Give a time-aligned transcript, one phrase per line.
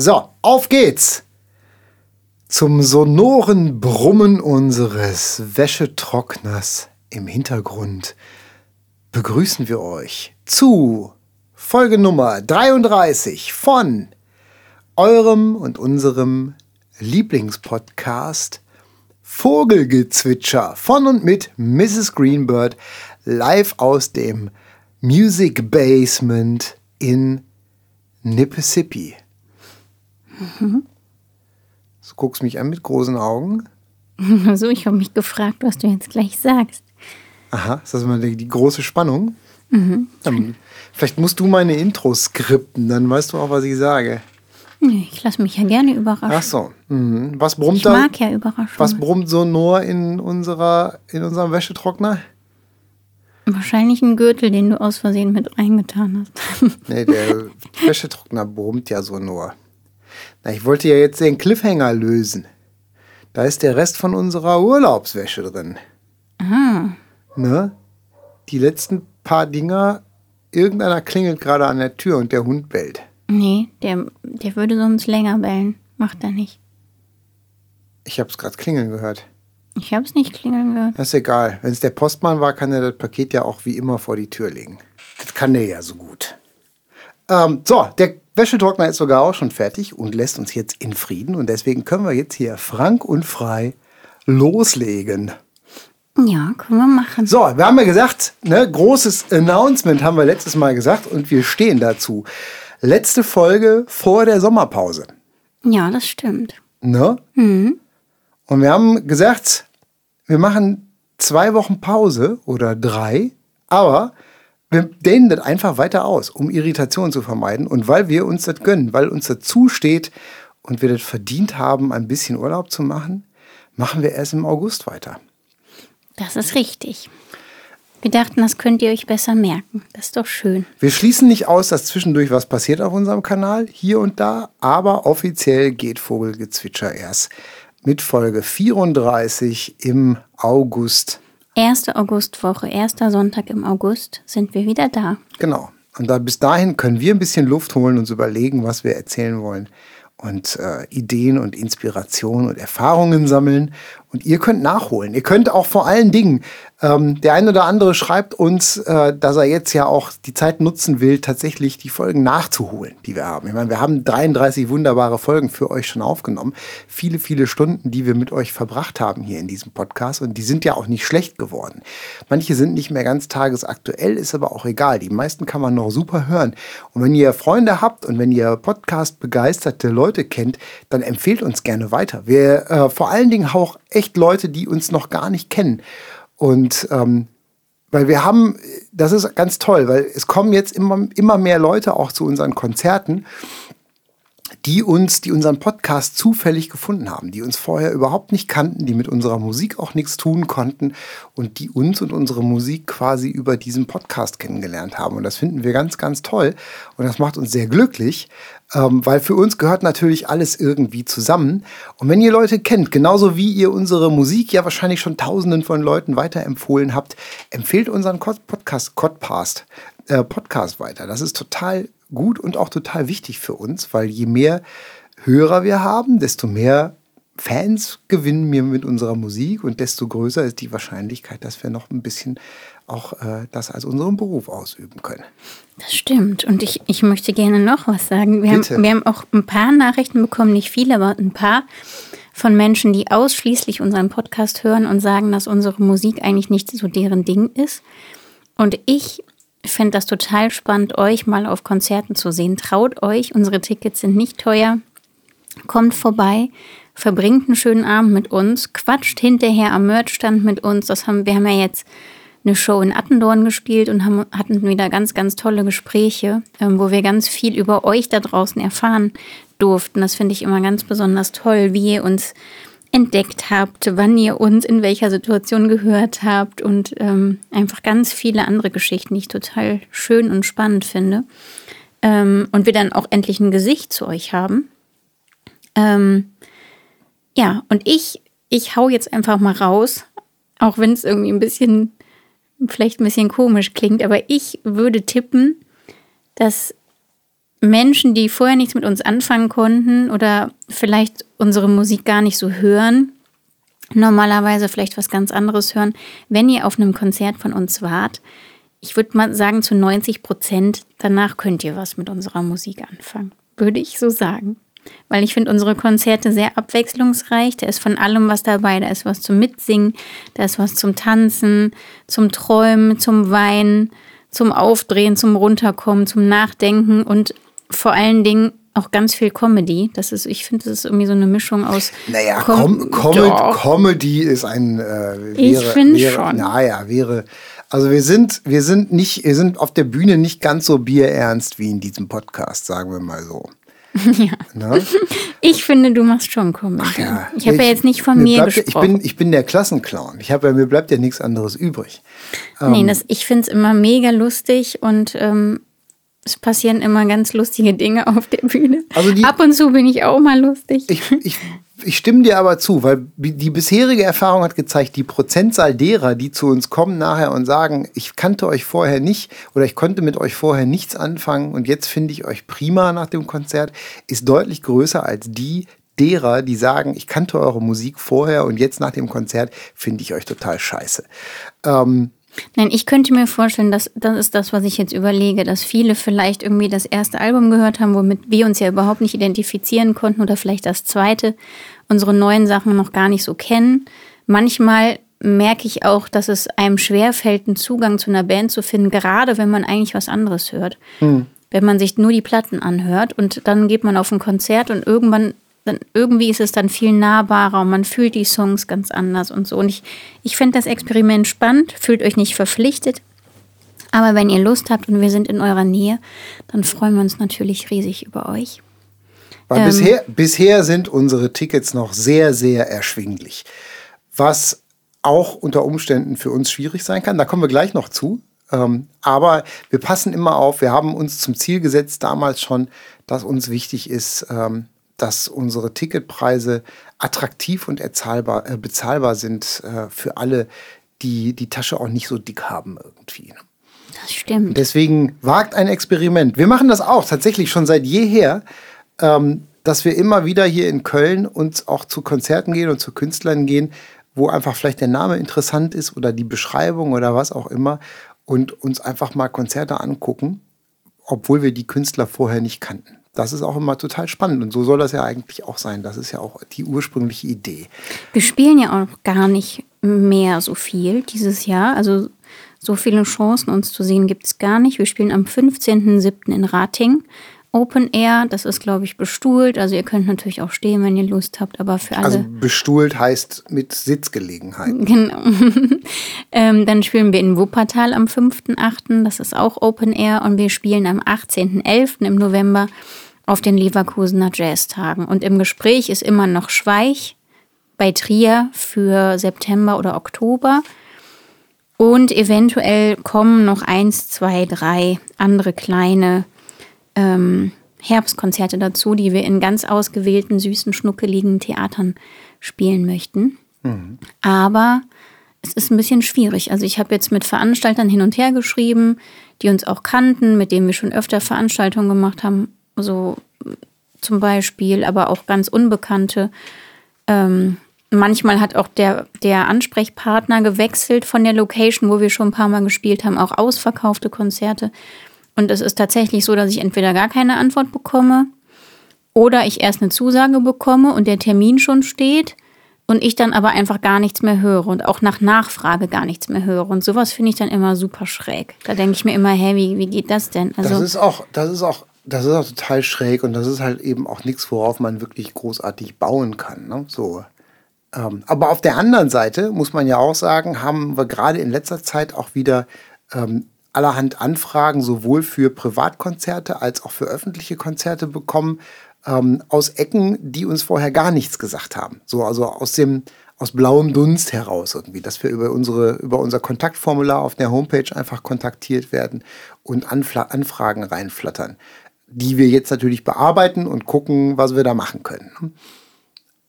[0.00, 1.24] So, auf geht's!
[2.46, 8.14] Zum sonoren Brummen unseres Wäschetrockners im Hintergrund
[9.10, 11.14] begrüßen wir euch zu
[11.52, 14.10] Folge Nummer 33 von
[14.94, 16.54] eurem und unserem
[17.00, 18.60] Lieblingspodcast
[19.20, 22.14] Vogelgezwitscher von und mit Mrs.
[22.14, 22.76] Greenbird
[23.24, 24.50] live aus dem
[25.00, 27.40] Music Basement in
[28.22, 29.16] Nippesippi.
[30.60, 30.84] Mhm.
[32.08, 33.64] Du guckst mich an mit großen Augen.
[34.54, 36.82] So, ich habe mich gefragt, was du jetzt gleich sagst.
[37.52, 39.36] Aha, ist das immer die, die große Spannung?
[39.70, 40.08] Mhm.
[40.24, 40.56] Dann,
[40.92, 44.20] vielleicht musst du meine Intro skripten, dann weißt du auch, was ich sage.
[44.80, 46.32] Nee, ich lasse mich ja gerne überraschen.
[46.36, 46.72] Ach so.
[46.88, 47.34] Mhm.
[47.40, 47.92] Was brummt ich da?
[47.92, 48.78] mag ja Überraschungen.
[48.78, 52.18] Was brummt so nur in, unserer, in unserem Wäschetrockner?
[53.46, 56.26] Wahrscheinlich ein Gürtel, den du aus Versehen mit reingetan
[56.60, 56.88] hast.
[56.88, 57.46] nee, der
[57.86, 59.54] Wäschetrockner brummt ja so nur.
[60.44, 62.46] Na, ich wollte ja jetzt den Cliffhanger lösen.
[63.32, 65.76] Da ist der Rest von unserer Urlaubswäsche drin.
[66.38, 66.90] Ah.
[67.36, 67.72] Ne?
[68.48, 70.02] Die letzten paar Dinger,
[70.50, 73.02] irgendeiner klingelt gerade an der Tür und der Hund bellt.
[73.28, 75.76] Nee, der, der würde sonst länger bellen.
[75.98, 76.60] Macht er nicht.
[78.04, 79.26] Ich hab's gerade klingeln gehört.
[79.76, 80.98] Ich hab's nicht klingeln gehört.
[80.98, 81.58] Das ist egal.
[81.62, 84.30] Wenn es der Postmann war, kann er das Paket ja auch wie immer vor die
[84.30, 84.78] Tür legen.
[85.18, 86.38] Das kann der ja so gut.
[87.28, 91.34] Ähm, so, der Wäschetrockner ist sogar auch schon fertig und lässt uns jetzt in Frieden.
[91.34, 93.74] Und deswegen können wir jetzt hier frank und frei
[94.24, 95.32] loslegen.
[96.16, 97.26] Ja, können wir machen.
[97.26, 101.42] So, wir haben ja gesagt, ne, großes Announcement haben wir letztes Mal gesagt und wir
[101.42, 102.24] stehen dazu.
[102.80, 105.06] Letzte Folge vor der Sommerpause.
[105.64, 106.54] Ja, das stimmt.
[106.80, 107.18] Ne?
[107.34, 107.80] Mhm.
[108.46, 109.66] Und wir haben gesagt,
[110.26, 113.32] wir machen zwei Wochen Pause oder drei,
[113.68, 114.12] aber
[114.70, 118.60] wir dehnen das einfach weiter aus, um Irritationen zu vermeiden und weil wir uns das
[118.60, 120.10] gönnen, weil uns das zusteht
[120.62, 123.24] und wir das verdient haben, ein bisschen Urlaub zu machen,
[123.76, 125.20] machen wir erst im August weiter.
[126.16, 127.08] Das ist richtig.
[128.02, 129.82] Wir dachten, das könnt ihr euch besser merken.
[129.92, 130.66] Das ist doch schön.
[130.78, 135.06] Wir schließen nicht aus, dass zwischendurch was passiert auf unserem Kanal, hier und da, aber
[135.06, 137.30] offiziell geht Vogelgezwitscher erst
[137.84, 141.20] mit Folge 34 im August
[141.58, 145.16] Erste Augustwoche, erster Sonntag im August sind wir wieder da.
[145.40, 145.70] Genau.
[145.98, 148.94] Und da, bis dahin können wir ein bisschen Luft holen und uns überlegen, was wir
[148.94, 149.68] erzählen wollen
[150.18, 153.74] und äh, Ideen und Inspirationen und Erfahrungen sammeln.
[154.10, 155.12] Und ihr könnt nachholen.
[155.12, 156.42] Ihr könnt auch vor allen Dingen,
[156.80, 160.60] ähm, der eine oder andere schreibt uns, äh, dass er jetzt ja auch die Zeit
[160.60, 163.48] nutzen will, tatsächlich die Folgen nachzuholen, die wir haben.
[163.48, 166.54] Ich meine, wir haben 33 wunderbare Folgen für euch schon aufgenommen.
[166.86, 170.22] Viele, viele Stunden, die wir mit euch verbracht haben hier in diesem Podcast.
[170.22, 171.82] Und die sind ja auch nicht schlecht geworden.
[172.30, 175.00] Manche sind nicht mehr ganz tagesaktuell, ist aber auch egal.
[175.00, 176.54] Die meisten kann man noch super hören.
[176.92, 180.58] Und wenn ihr Freunde habt und wenn ihr Podcast begeisterte Leute kennt,
[180.88, 182.22] dann empfehlt uns gerne weiter.
[182.24, 185.82] Wir äh, vor allen Dingen auch echt Leute, die uns noch gar nicht kennen.
[186.36, 187.26] Und ähm,
[187.90, 188.56] weil wir haben,
[188.92, 192.54] das ist ganz toll, weil es kommen jetzt immer, immer mehr Leute auch zu unseren
[192.54, 193.24] Konzerten,
[194.64, 198.94] die uns, die unseren Podcast zufällig gefunden haben, die uns vorher überhaupt nicht kannten, die
[198.94, 200.94] mit unserer Musik auch nichts tun konnten
[201.34, 205.16] und die uns und unsere Musik quasi über diesen Podcast kennengelernt haben.
[205.16, 206.54] Und das finden wir ganz, ganz toll.
[206.96, 208.28] Und das macht uns sehr glücklich,
[208.74, 211.64] ähm, weil für uns gehört natürlich alles irgendwie zusammen.
[211.96, 215.80] Und wenn ihr Leute kennt, genauso wie ihr unsere Musik ja wahrscheinlich schon tausenden von
[215.80, 217.16] Leuten weiterempfohlen habt,
[217.50, 219.64] empfehlt unseren Podcast, Podcast,
[220.08, 221.06] äh, Podcast weiter.
[221.06, 224.62] Das ist total gut und auch total wichtig für uns, weil je mehr
[225.24, 226.94] Hörer wir haben, desto mehr
[227.36, 231.90] Fans gewinnen wir mit unserer Musik und desto größer ist die Wahrscheinlichkeit, dass wir noch
[231.90, 232.38] ein bisschen
[232.88, 235.24] auch äh, das als unseren Beruf ausüben können.
[235.78, 236.44] Das stimmt.
[236.44, 238.42] Und ich, ich möchte gerne noch was sagen.
[238.42, 241.64] Wir haben, wir haben auch ein paar Nachrichten bekommen, nicht viele, aber ein paar
[242.32, 246.88] von Menschen, die ausschließlich unseren Podcast hören und sagen, dass unsere Musik eigentlich nicht so
[246.88, 247.82] deren Ding ist.
[248.56, 249.22] Und ich
[249.64, 252.56] finde das total spannend, euch mal auf Konzerten zu sehen.
[252.56, 254.78] Traut euch, unsere Tickets sind nicht teuer.
[255.66, 256.50] Kommt vorbei,
[256.94, 260.86] verbringt einen schönen Abend mit uns, quatscht hinterher am Merchstand mit uns.
[260.86, 261.86] Das haben, wir haben ja jetzt
[262.48, 266.90] eine Show in Attendorn gespielt und haben, hatten wieder ganz, ganz tolle Gespräche, ähm, wo
[266.90, 269.12] wir ganz viel über euch da draußen erfahren
[269.58, 270.00] durften.
[270.00, 272.32] Das finde ich immer ganz besonders toll, wie ihr uns
[272.90, 278.48] entdeckt habt, wann ihr uns in welcher Situation gehört habt und ähm, einfach ganz viele
[278.48, 281.24] andere Geschichten, die ich total schön und spannend finde.
[282.00, 284.70] Ähm, und wir dann auch endlich ein Gesicht zu euch haben.
[285.74, 286.32] Ähm,
[287.36, 290.06] ja, und ich, ich hau jetzt einfach mal raus,
[290.58, 291.92] auch wenn es irgendwie ein bisschen,
[292.66, 295.56] vielleicht ein bisschen komisch klingt, aber ich würde tippen,
[296.34, 296.74] dass
[297.60, 302.50] Menschen, die vorher nichts mit uns anfangen konnten oder vielleicht unsere Musik gar nicht so
[302.50, 303.12] hören,
[303.94, 305.94] normalerweise vielleicht was ganz anderes hören,
[306.28, 308.20] wenn ihr auf einem Konzert von uns wart,
[308.80, 313.32] ich würde mal sagen, zu 90 Prozent danach könnt ihr was mit unserer Musik anfangen.
[313.56, 314.56] Würde ich so sagen.
[315.08, 317.56] Weil ich finde unsere Konzerte sehr abwechslungsreich.
[317.56, 318.80] Da ist von allem was dabei.
[318.80, 319.94] Da ist was zum Mitsingen,
[320.34, 321.72] da ist was zum Tanzen,
[322.06, 323.90] zum Träumen, zum Weinen,
[324.30, 327.34] zum Aufdrehen, zum Runterkommen, zum Nachdenken und
[327.70, 329.90] vor allen Dingen auch ganz viel Comedy.
[329.92, 331.90] Das ist, ich finde, das ist irgendwie so eine Mischung aus.
[332.06, 333.14] Naja, Com Com
[333.54, 334.78] Comedy ist ein.
[334.78, 336.36] Äh, wäre, ich finde schon.
[336.36, 337.24] Naja, wäre.
[337.70, 341.58] Also wir sind, wir sind nicht, wir sind auf der Bühne nicht ganz so bierernst
[341.58, 343.50] wie in diesem Podcast, sagen wir mal so.
[344.18, 344.32] Ja.
[344.54, 344.82] Ne?
[345.40, 347.02] Ich finde, du machst schon Comedy.
[347.02, 348.66] Ja, ich habe ja jetzt nicht von mir, mir gesprochen.
[348.66, 350.18] Ich bin, ich bin der Klassenclown.
[350.20, 352.02] Ich habe ja, mir bleibt ja nichts anderes übrig.
[352.60, 355.60] Nee, ähm, das, ich finde es immer mega lustig und ähm,
[356.24, 358.84] es passieren immer ganz lustige Dinge auf der Bühne.
[358.94, 360.84] Also die, Ab und zu bin ich auch mal lustig.
[360.88, 361.36] Ich, ich,
[361.84, 366.30] ich stimme dir aber zu, weil die bisherige Erfahrung hat gezeigt, die Prozentzahl derer, die
[366.30, 370.16] zu uns kommen nachher und sagen, ich kannte euch vorher nicht oder ich konnte mit
[370.16, 373.72] euch vorher nichts anfangen und jetzt finde ich euch prima nach dem Konzert,
[374.06, 375.66] ist deutlich größer als die
[375.98, 380.14] derer, die sagen, ich kannte eure Musik vorher und jetzt nach dem Konzert finde ich
[380.14, 381.04] euch total scheiße.
[381.64, 382.10] Ähm,
[382.56, 385.94] Nein, ich könnte mir vorstellen, dass das ist das, was ich jetzt überlege, dass viele
[385.94, 390.22] vielleicht irgendwie das erste Album gehört haben, womit wir uns ja überhaupt nicht identifizieren konnten
[390.22, 391.34] oder vielleicht das zweite,
[391.88, 393.86] unsere neuen Sachen noch gar nicht so kennen.
[394.26, 398.90] Manchmal merke ich auch, dass es einem schwerfällt, einen Zugang zu einer Band zu finden,
[398.90, 400.78] gerade wenn man eigentlich was anderes hört.
[401.00, 401.26] Hm.
[401.50, 404.86] Wenn man sich nur die Platten anhört und dann geht man auf ein Konzert und
[404.86, 405.34] irgendwann
[405.68, 409.46] dann irgendwie ist es dann viel nahbarer und man fühlt die Songs ganz anders und
[409.46, 409.58] so.
[409.58, 409.82] Und ich,
[410.22, 413.02] ich finde das Experiment spannend, fühlt euch nicht verpflichtet.
[413.90, 415.98] Aber wenn ihr Lust habt und wir sind in eurer Nähe,
[416.48, 418.62] dann freuen wir uns natürlich riesig über euch.
[419.48, 423.44] Weil ähm, bisher, bisher sind unsere Tickets noch sehr, sehr erschwinglich.
[424.14, 424.62] Was
[425.02, 427.18] auch unter Umständen für uns schwierig sein kann.
[427.18, 428.20] Da kommen wir gleich noch zu.
[428.50, 430.60] Ähm, aber wir passen immer auf.
[430.60, 432.68] Wir haben uns zum Ziel gesetzt, damals schon,
[433.06, 434.66] dass uns wichtig ist, ähm,
[434.98, 436.62] dass unsere Ticketpreise
[436.98, 440.48] attraktiv und erzahlbar, äh, bezahlbar sind äh, für alle,
[441.00, 443.28] die die Tasche auch nicht so dick haben irgendwie.
[443.28, 443.38] Ne?
[444.02, 444.56] Das stimmt.
[444.56, 446.36] Deswegen wagt ein Experiment.
[446.36, 448.42] Wir machen das auch tatsächlich schon seit jeher,
[449.00, 452.92] ähm, dass wir immer wieder hier in Köln uns auch zu Konzerten gehen und zu
[452.92, 453.72] Künstlern gehen,
[454.14, 457.78] wo einfach vielleicht der Name interessant ist oder die Beschreibung oder was auch immer
[458.24, 460.40] und uns einfach mal Konzerte angucken,
[461.04, 464.44] obwohl wir die Künstler vorher nicht kannten das ist auch immer total spannend.
[464.44, 465.82] Und so soll das ja eigentlich auch sein.
[465.82, 467.66] Das ist ja auch die ursprüngliche Idee.
[468.12, 471.76] Wir spielen ja auch gar nicht mehr so viel dieses Jahr.
[471.76, 472.10] Also
[472.60, 474.78] so viele Chancen, uns zu sehen, gibt es gar nicht.
[474.78, 476.32] Wir spielen am 15.07.
[476.32, 477.02] in Rating.
[477.50, 479.58] Open Air, das ist, glaube ich, bestuhlt.
[479.58, 482.04] Also ihr könnt natürlich auch stehen, wenn ihr Lust habt, aber für alle.
[482.04, 484.74] Also bestuhlt heißt mit Sitzgelegenheit.
[484.78, 485.22] Genau.
[486.30, 490.22] ähm, dann spielen wir in Wuppertal am 5.8., das ist auch Open Air.
[490.24, 492.06] Und wir spielen am 18.11.
[492.06, 492.68] im November
[493.28, 495.04] auf den Leverkusener Jazztagen.
[495.04, 497.16] Und im Gespräch ist immer noch Schweich
[497.76, 500.62] bei Trier für September oder Oktober.
[501.76, 506.24] Und eventuell kommen noch eins, zwei, drei andere kleine
[506.94, 507.52] ähm,
[507.82, 511.96] Herbstkonzerte dazu, die wir in ganz ausgewählten, süßen, schnuckeligen Theatern
[512.40, 513.36] spielen möchten.
[513.62, 513.98] Mhm.
[514.22, 514.80] Aber
[515.42, 516.50] es ist ein bisschen schwierig.
[516.50, 518.96] Also ich habe jetzt mit Veranstaltern hin und her geschrieben,
[519.42, 523.16] die uns auch kannten, mit denen wir schon öfter Veranstaltungen gemacht haben so
[524.00, 526.30] zum Beispiel, aber auch ganz Unbekannte.
[527.06, 527.56] Ähm,
[527.90, 532.48] manchmal hat auch der, der Ansprechpartner gewechselt von der Location, wo wir schon ein paar
[532.48, 534.70] Mal gespielt haben, auch ausverkaufte Konzerte.
[535.36, 538.26] Und es ist tatsächlich so, dass ich entweder gar keine Antwort bekomme
[539.14, 542.36] oder ich erst eine Zusage bekomme und der Termin schon steht
[542.86, 546.28] und ich dann aber einfach gar nichts mehr höre und auch nach Nachfrage gar nichts
[546.28, 546.68] mehr höre.
[546.68, 548.54] Und sowas finde ich dann immer super schräg.
[548.64, 550.52] Da denke ich mir immer, hä, wie, wie geht das denn?
[550.56, 553.60] Also, das ist auch, das ist auch das ist auch total schräg und das ist
[553.60, 556.68] halt eben auch nichts, worauf man wirklich großartig bauen kann.
[556.68, 556.84] Ne?
[556.88, 557.24] So.
[557.94, 561.50] Ähm, aber auf der anderen Seite muss man ja auch sagen, haben wir gerade in
[561.50, 562.66] letzter Zeit auch wieder
[563.12, 568.60] ähm, allerhand Anfragen sowohl für Privatkonzerte als auch für öffentliche Konzerte bekommen
[569.06, 572.00] ähm, aus Ecken, die uns vorher gar nichts gesagt haben.
[572.06, 573.02] So also aus dem
[573.40, 577.94] aus blauem Dunst heraus irgendwie, dass wir über unsere über unser Kontaktformular auf der Homepage
[577.94, 579.22] einfach kontaktiert werden
[579.62, 581.56] und Anfla Anfragen reinflattern
[582.10, 585.52] die wir jetzt natürlich bearbeiten und gucken, was wir da machen können.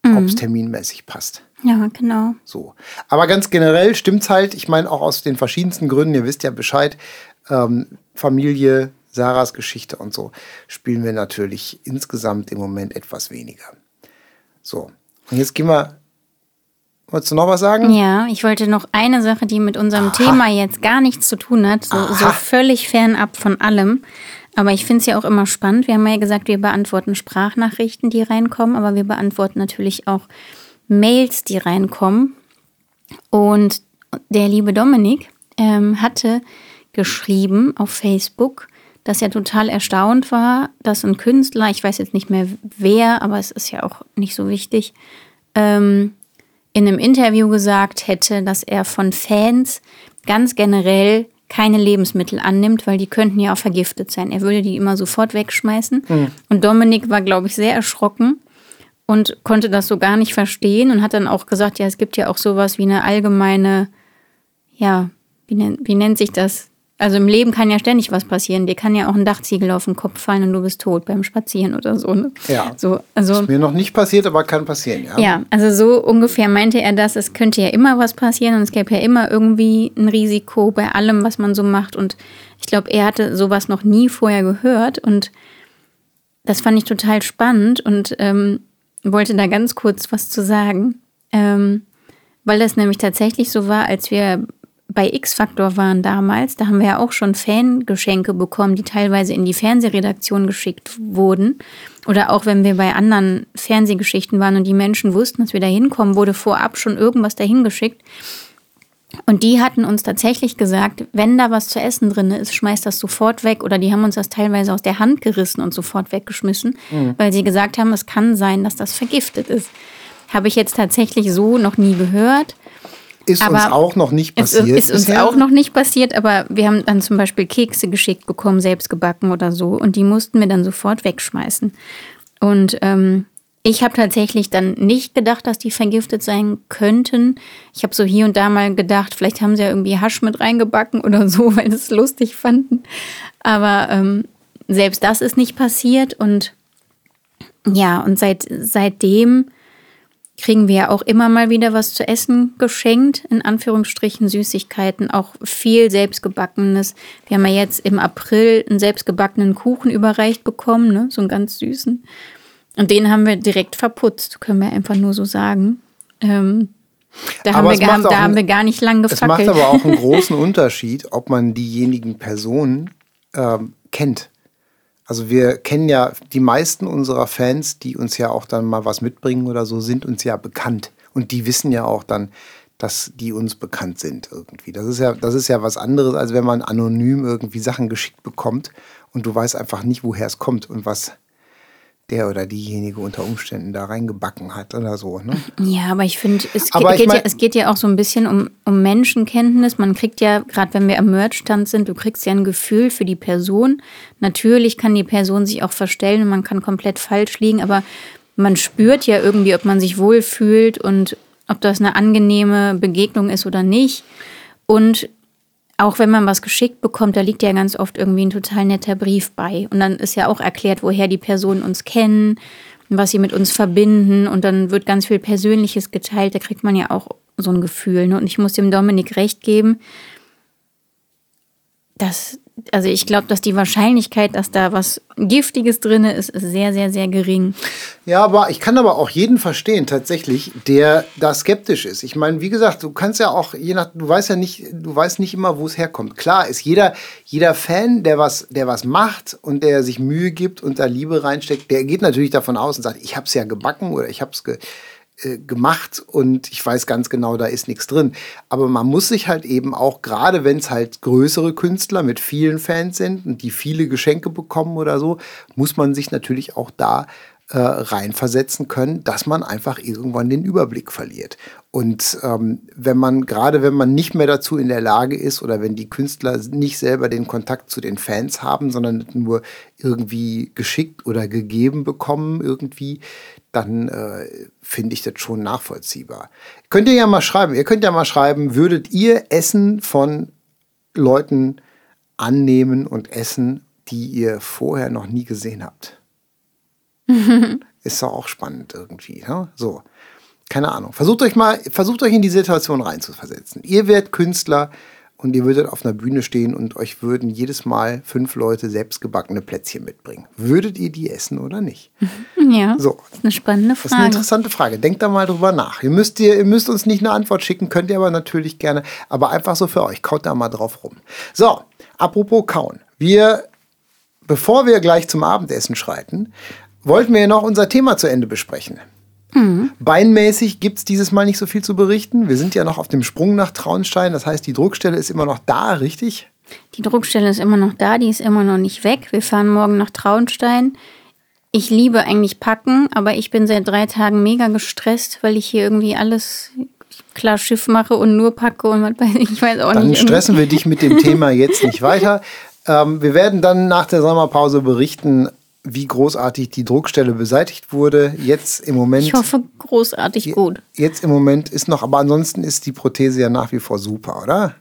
[0.04, 0.18] Mhm.
[0.18, 1.44] Ob es terminmäßig passt.
[1.64, 2.36] Ja, genau.
[2.46, 2.74] So.
[3.10, 6.44] Aber ganz generell stimmt es halt, ich meine auch aus den verschiedensten Gründen, ihr wisst
[6.44, 6.98] ja Bescheid,
[7.50, 10.32] ähm, Familie, Sarahs Geschichte und so,
[10.68, 13.74] spielen wir natürlich insgesamt im Moment etwas weniger.
[14.62, 14.92] So,
[15.32, 15.98] und jetzt gehen wir.
[17.12, 17.90] Wolltest du noch was sagen?
[17.90, 20.16] Ja, ich wollte noch eine Sache, die mit unserem Aha.
[20.16, 24.04] Thema jetzt gar nichts zu tun hat, so, so völlig fernab von allem.
[24.60, 25.88] Aber ich finde es ja auch immer spannend.
[25.88, 30.28] Wir haben ja gesagt, wir beantworten Sprachnachrichten, die reinkommen, aber wir beantworten natürlich auch
[30.90, 32.34] Mails, die reinkommen.
[33.30, 33.82] Und
[34.28, 36.42] der liebe Dominik ähm, hatte
[36.92, 38.68] geschrieben auf Facebook,
[39.06, 43.40] dass er total erstaunt war, dass ein Künstler, ich weiß jetzt nicht mehr wer, aber
[43.40, 44.94] es ist ja auch nicht so wichtig,
[45.56, 46.16] ähm,
[46.74, 49.82] in einem Interview gesagt hätte, dass er von Fans
[50.26, 54.32] ganz generell keine Lebensmittel annimmt, weil die könnten ja auch vergiftet sein.
[54.32, 56.06] Er würde die immer sofort wegschmeißen.
[56.08, 56.28] Mhm.
[56.48, 58.40] Und Dominik war, glaube ich, sehr erschrocken
[59.08, 62.16] und konnte das so gar nicht verstehen und hat dann auch gesagt, ja, es gibt
[62.16, 63.90] ja auch sowas wie eine allgemeine,
[64.76, 65.10] ja,
[65.48, 66.69] wie, nennt, wie nennt sich das?
[67.02, 68.68] Also im Leben kann ja ständig was passieren.
[68.68, 71.24] Dir kann ja auch ein Dachziegel auf den Kopf fallen und du bist tot beim
[71.24, 72.14] Spazieren oder so.
[72.14, 72.30] Ne?
[72.50, 72.74] Ja.
[72.76, 75.18] So, also, ist mir noch nicht passiert, aber kann passieren, ja.
[75.18, 77.16] Ja, also so ungefähr meinte er das.
[77.16, 80.90] Es könnte ja immer was passieren und es gäbe ja immer irgendwie ein Risiko bei
[80.90, 81.96] allem, was man so macht.
[81.96, 82.18] Und
[82.60, 85.32] ich glaube, er hatte sowas noch nie vorher gehört und
[86.44, 88.60] das fand ich total spannend und ähm,
[89.04, 90.96] wollte da ganz kurz was zu sagen.
[91.32, 91.84] Ähm,
[92.44, 94.48] weil das nämlich tatsächlich so war, als wir
[94.92, 99.46] bei X-Factor waren damals, da haben wir ja auch schon Fangeschenke bekommen, die teilweise in
[99.46, 101.60] die Fernsehredaktion geschickt wurden.
[102.08, 105.68] Oder auch wenn wir bei anderen Fernsehgeschichten waren und die Menschen wussten, dass wir da
[105.68, 108.02] hinkommen, wurde vorab schon irgendwas dahin geschickt.
[109.28, 112.98] Und die hatten uns tatsächlich gesagt, wenn da was zu essen drin ist, schmeißt das
[112.98, 113.64] sofort weg.
[113.64, 117.14] Oder die haben uns das teilweise aus der Hand gerissen und sofort weggeschmissen, mhm.
[117.18, 119.70] weil sie gesagt haben, es kann sein, dass das vergiftet ist.
[120.30, 122.56] Habe ich jetzt tatsächlich so noch nie gehört.
[123.26, 124.68] Ist aber uns auch noch nicht passiert.
[124.68, 128.26] Ist, ist uns auch noch nicht passiert, aber wir haben dann zum Beispiel Kekse geschickt
[128.26, 129.70] bekommen, selbst gebacken oder so.
[129.70, 131.74] Und die mussten wir dann sofort wegschmeißen.
[132.40, 133.26] Und ähm,
[133.62, 137.36] ich habe tatsächlich dann nicht gedacht, dass die vergiftet sein könnten.
[137.76, 140.40] Ich habe so hier und da mal gedacht, vielleicht haben sie ja irgendwie Hasch mit
[140.40, 142.84] reingebacken oder so, weil sie es lustig fanden.
[143.42, 144.26] Aber ähm,
[144.68, 146.14] selbst das ist nicht passiert.
[146.14, 146.54] Und
[147.68, 149.48] ja, und seit, seitdem
[150.42, 155.34] kriegen wir ja auch immer mal wieder was zu essen geschenkt, in Anführungsstrichen Süßigkeiten, auch
[155.44, 156.96] viel selbstgebackenes.
[157.28, 161.08] Wir haben ja jetzt im April einen selbstgebackenen Kuchen überreicht bekommen, ne?
[161.10, 162.04] so einen ganz süßen.
[162.78, 165.82] Und den haben wir direkt verputzt, können wir einfach nur so sagen.
[166.22, 166.70] Ähm,
[167.44, 169.42] da, haben wir, gar, da haben wir, gar, nicht lang gefackelt.
[169.42, 172.92] Es macht aber auch einen großen Unterschied, ob man diejenigen Personen
[173.36, 174.29] ähm, kennt.
[175.10, 179.02] Also wir kennen ja die meisten unserer Fans, die uns ja auch dann mal was
[179.02, 180.92] mitbringen oder so, sind uns ja bekannt.
[181.16, 182.32] Und die wissen ja auch dann,
[182.78, 184.72] dass die uns bekannt sind irgendwie.
[184.72, 188.22] Das ist ja, das ist ja was anderes, als wenn man anonym irgendwie Sachen geschickt
[188.22, 188.72] bekommt
[189.12, 191.14] und du weißt einfach nicht, woher es kommt und was
[192.12, 195.20] der oder diejenige unter Umständen da reingebacken hat oder so.
[195.20, 195.38] Ne?
[195.60, 198.28] Ja, aber ich finde, es, ge geht ja, es geht ja auch so ein bisschen
[198.28, 199.78] um, um Menschenkenntnis.
[199.78, 203.06] Man kriegt ja, gerade wenn wir am Merchstand sind, du kriegst ja ein Gefühl für
[203.06, 203.82] die Person.
[204.20, 207.84] Natürlich kann die Person sich auch verstellen und man kann komplett falsch liegen, aber
[208.36, 213.46] man spürt ja irgendwie, ob man sich wohlfühlt und ob das eine angenehme Begegnung ist
[213.46, 214.04] oder nicht.
[214.66, 215.10] Und
[215.80, 218.96] auch wenn man was geschickt bekommt, da liegt ja ganz oft irgendwie ein total netter
[218.96, 219.68] Brief bei.
[219.72, 222.40] Und dann ist ja auch erklärt, woher die Personen uns kennen,
[222.90, 224.28] was sie mit uns verbinden.
[224.28, 226.36] Und dann wird ganz viel Persönliches geteilt.
[226.36, 227.08] Da kriegt man ja auch
[227.38, 228.08] so ein Gefühl.
[228.08, 228.18] Ne?
[228.18, 229.80] Und ich muss dem Dominik recht geben,
[231.98, 232.40] dass
[232.72, 236.92] also ich glaube, dass die Wahrscheinlichkeit, dass da was Giftiges drin ist, ist sehr, sehr,
[236.92, 237.54] sehr gering.
[238.06, 242.04] Ja, aber ich kann aber auch jeden verstehen, tatsächlich, der da skeptisch ist.
[242.04, 244.96] Ich meine, wie gesagt, du kannst ja auch, je nach, du weißt ja nicht, du
[244.96, 246.16] weißt nicht immer, wo es herkommt.
[246.18, 246.94] Klar ist jeder,
[247.26, 251.24] jeder Fan, der was, der was macht und der sich Mühe gibt und da Liebe
[251.24, 254.22] reinsteckt, der geht natürlich davon aus und sagt, ich habe es ja gebacken oder ich
[254.22, 254.58] habe es ge
[255.46, 258.14] gemacht und ich weiß ganz genau, da ist nichts drin.
[258.48, 262.60] Aber man muss sich halt eben auch, gerade wenn es halt größere Künstler mit vielen
[262.60, 265.18] Fans sind und die viele Geschenke bekommen oder so,
[265.56, 267.08] muss man sich natürlich auch da
[267.52, 271.38] äh, reinversetzen können, dass man einfach irgendwann den Überblick verliert.
[271.72, 275.60] Und ähm, wenn man, gerade wenn man nicht mehr dazu in der Lage ist oder
[275.60, 279.42] wenn die Künstler nicht selber den Kontakt zu den Fans haben, sondern nur
[279.78, 283.00] irgendwie geschickt oder gegeben bekommen irgendwie,
[283.52, 284.28] dann äh,
[284.62, 286.30] finde ich das schon nachvollziehbar.
[286.70, 290.32] Könnt ihr ja mal schreiben, ihr könnt ja mal schreiben, würdet ihr Essen von
[290.96, 291.62] Leuten
[292.18, 295.99] annehmen und essen, die ihr vorher noch nie gesehen habt?
[297.84, 299.24] Ist doch auch spannend irgendwie.
[299.28, 299.50] Ne?
[299.56, 299.84] So,
[300.50, 300.94] keine Ahnung.
[300.94, 303.62] Versucht euch mal, versucht euch in die Situation reinzuversetzen.
[303.64, 304.70] Ihr werdet Künstler
[305.22, 309.42] und ihr würdet auf einer Bühne stehen und euch würden jedes Mal fünf Leute selbstgebackene
[309.42, 310.28] Plätzchen mitbringen.
[310.38, 311.92] Würdet ihr die essen oder nicht?
[312.52, 312.78] Ja.
[312.80, 312.98] So.
[313.12, 313.84] Das ist eine spannende Frage.
[313.84, 314.80] Das ist eine interessante Frage.
[314.80, 315.84] Denkt da mal drüber nach.
[315.84, 318.82] Ihr müsst, ihr, ihr müsst uns nicht eine Antwort schicken, könnt ihr aber natürlich gerne.
[319.08, 320.02] Aber einfach so für euch.
[320.02, 320.96] Kaut da mal drauf rum.
[321.32, 321.62] So,
[322.00, 322.80] apropos kauen.
[322.98, 323.44] Wir,
[324.26, 326.34] bevor wir gleich zum Abendessen schreiten,
[326.84, 328.80] wollten wir noch unser Thema zu Ende besprechen.
[329.34, 329.72] Mhm.
[329.80, 332.30] Beinmäßig gibt es dieses Mal nicht so viel zu berichten.
[332.30, 334.14] Wir sind ja noch auf dem Sprung nach Traunstein.
[334.14, 336.30] Das heißt, die Druckstelle ist immer noch da, richtig?
[336.76, 339.10] Die Druckstelle ist immer noch da, die ist immer noch nicht weg.
[339.12, 340.74] Wir fahren morgen nach Traunstein.
[341.52, 345.64] Ich liebe eigentlich Packen, aber ich bin seit drei Tagen mega gestresst, weil ich hier
[345.64, 346.52] irgendwie alles
[347.16, 350.02] klar Schiff mache und nur packe und was weiß ich, ich weiß auch dann nicht.
[350.02, 352.22] Dann stressen wir dich mit dem Thema jetzt nicht weiter.
[352.68, 355.30] Ähm, wir werden dann nach der Sommerpause berichten,
[355.64, 358.16] wie großartig die Druckstelle beseitigt wurde.
[358.18, 359.04] Jetzt im Moment.
[359.04, 360.62] Ich hoffe, großartig gut.
[360.74, 364.22] Jetzt im Moment ist noch, aber ansonsten ist die Prothese ja nach wie vor super,
[364.24, 364.56] oder?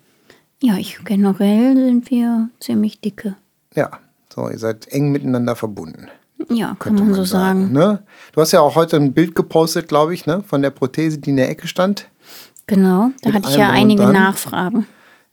[0.60, 3.36] Ja, ich, generell sind wir ziemlich dicke.
[3.74, 3.90] Ja,
[4.34, 6.08] so, ihr seid eng miteinander verbunden.
[6.50, 7.62] Ja, kann man, man so sagen.
[7.62, 7.72] sagen.
[7.72, 8.02] Ne?
[8.32, 10.42] Du hast ja auch heute ein Bild gepostet, glaube ich, ne?
[10.46, 12.08] von der Prothese, die in der Ecke stand.
[12.66, 14.86] Genau, da hatte ich ja einige Nachfragen.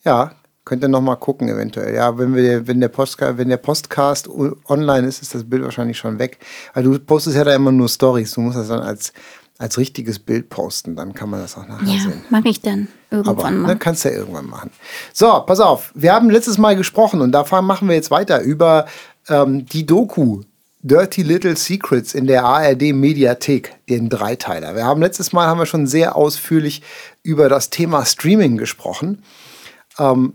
[0.03, 0.31] Ja,
[0.65, 1.93] Könnt ihr noch mal gucken eventuell.
[1.93, 4.27] Ja, wenn, wir, wenn, der Postcast, wenn der Postcast
[4.67, 6.39] online ist, ist das Bild wahrscheinlich schon weg.
[6.74, 8.31] Weil du postest ja da immer nur Stories.
[8.31, 9.13] Du musst das dann als,
[9.60, 10.95] als richtiges Bild posten.
[10.95, 12.24] Dann kann man das auch nachher ja, sehen.
[12.31, 13.67] mache ich dann irgendwann Aber, mal.
[13.67, 14.72] Ne, kannst du ja irgendwann machen.
[15.13, 15.91] So, pass auf.
[15.93, 18.88] Wir haben letztes Mal gesprochen und da machen wir jetzt weiter über
[19.29, 20.41] ähm, die Doku
[20.81, 24.75] Dirty Little Secrets in der ARD Mediathek, den Dreiteiler.
[24.75, 26.81] Wir haben letztes Mal haben wir schon sehr ausführlich
[27.22, 29.24] über das Thema Streaming gesprochen.
[29.98, 30.34] Ähm,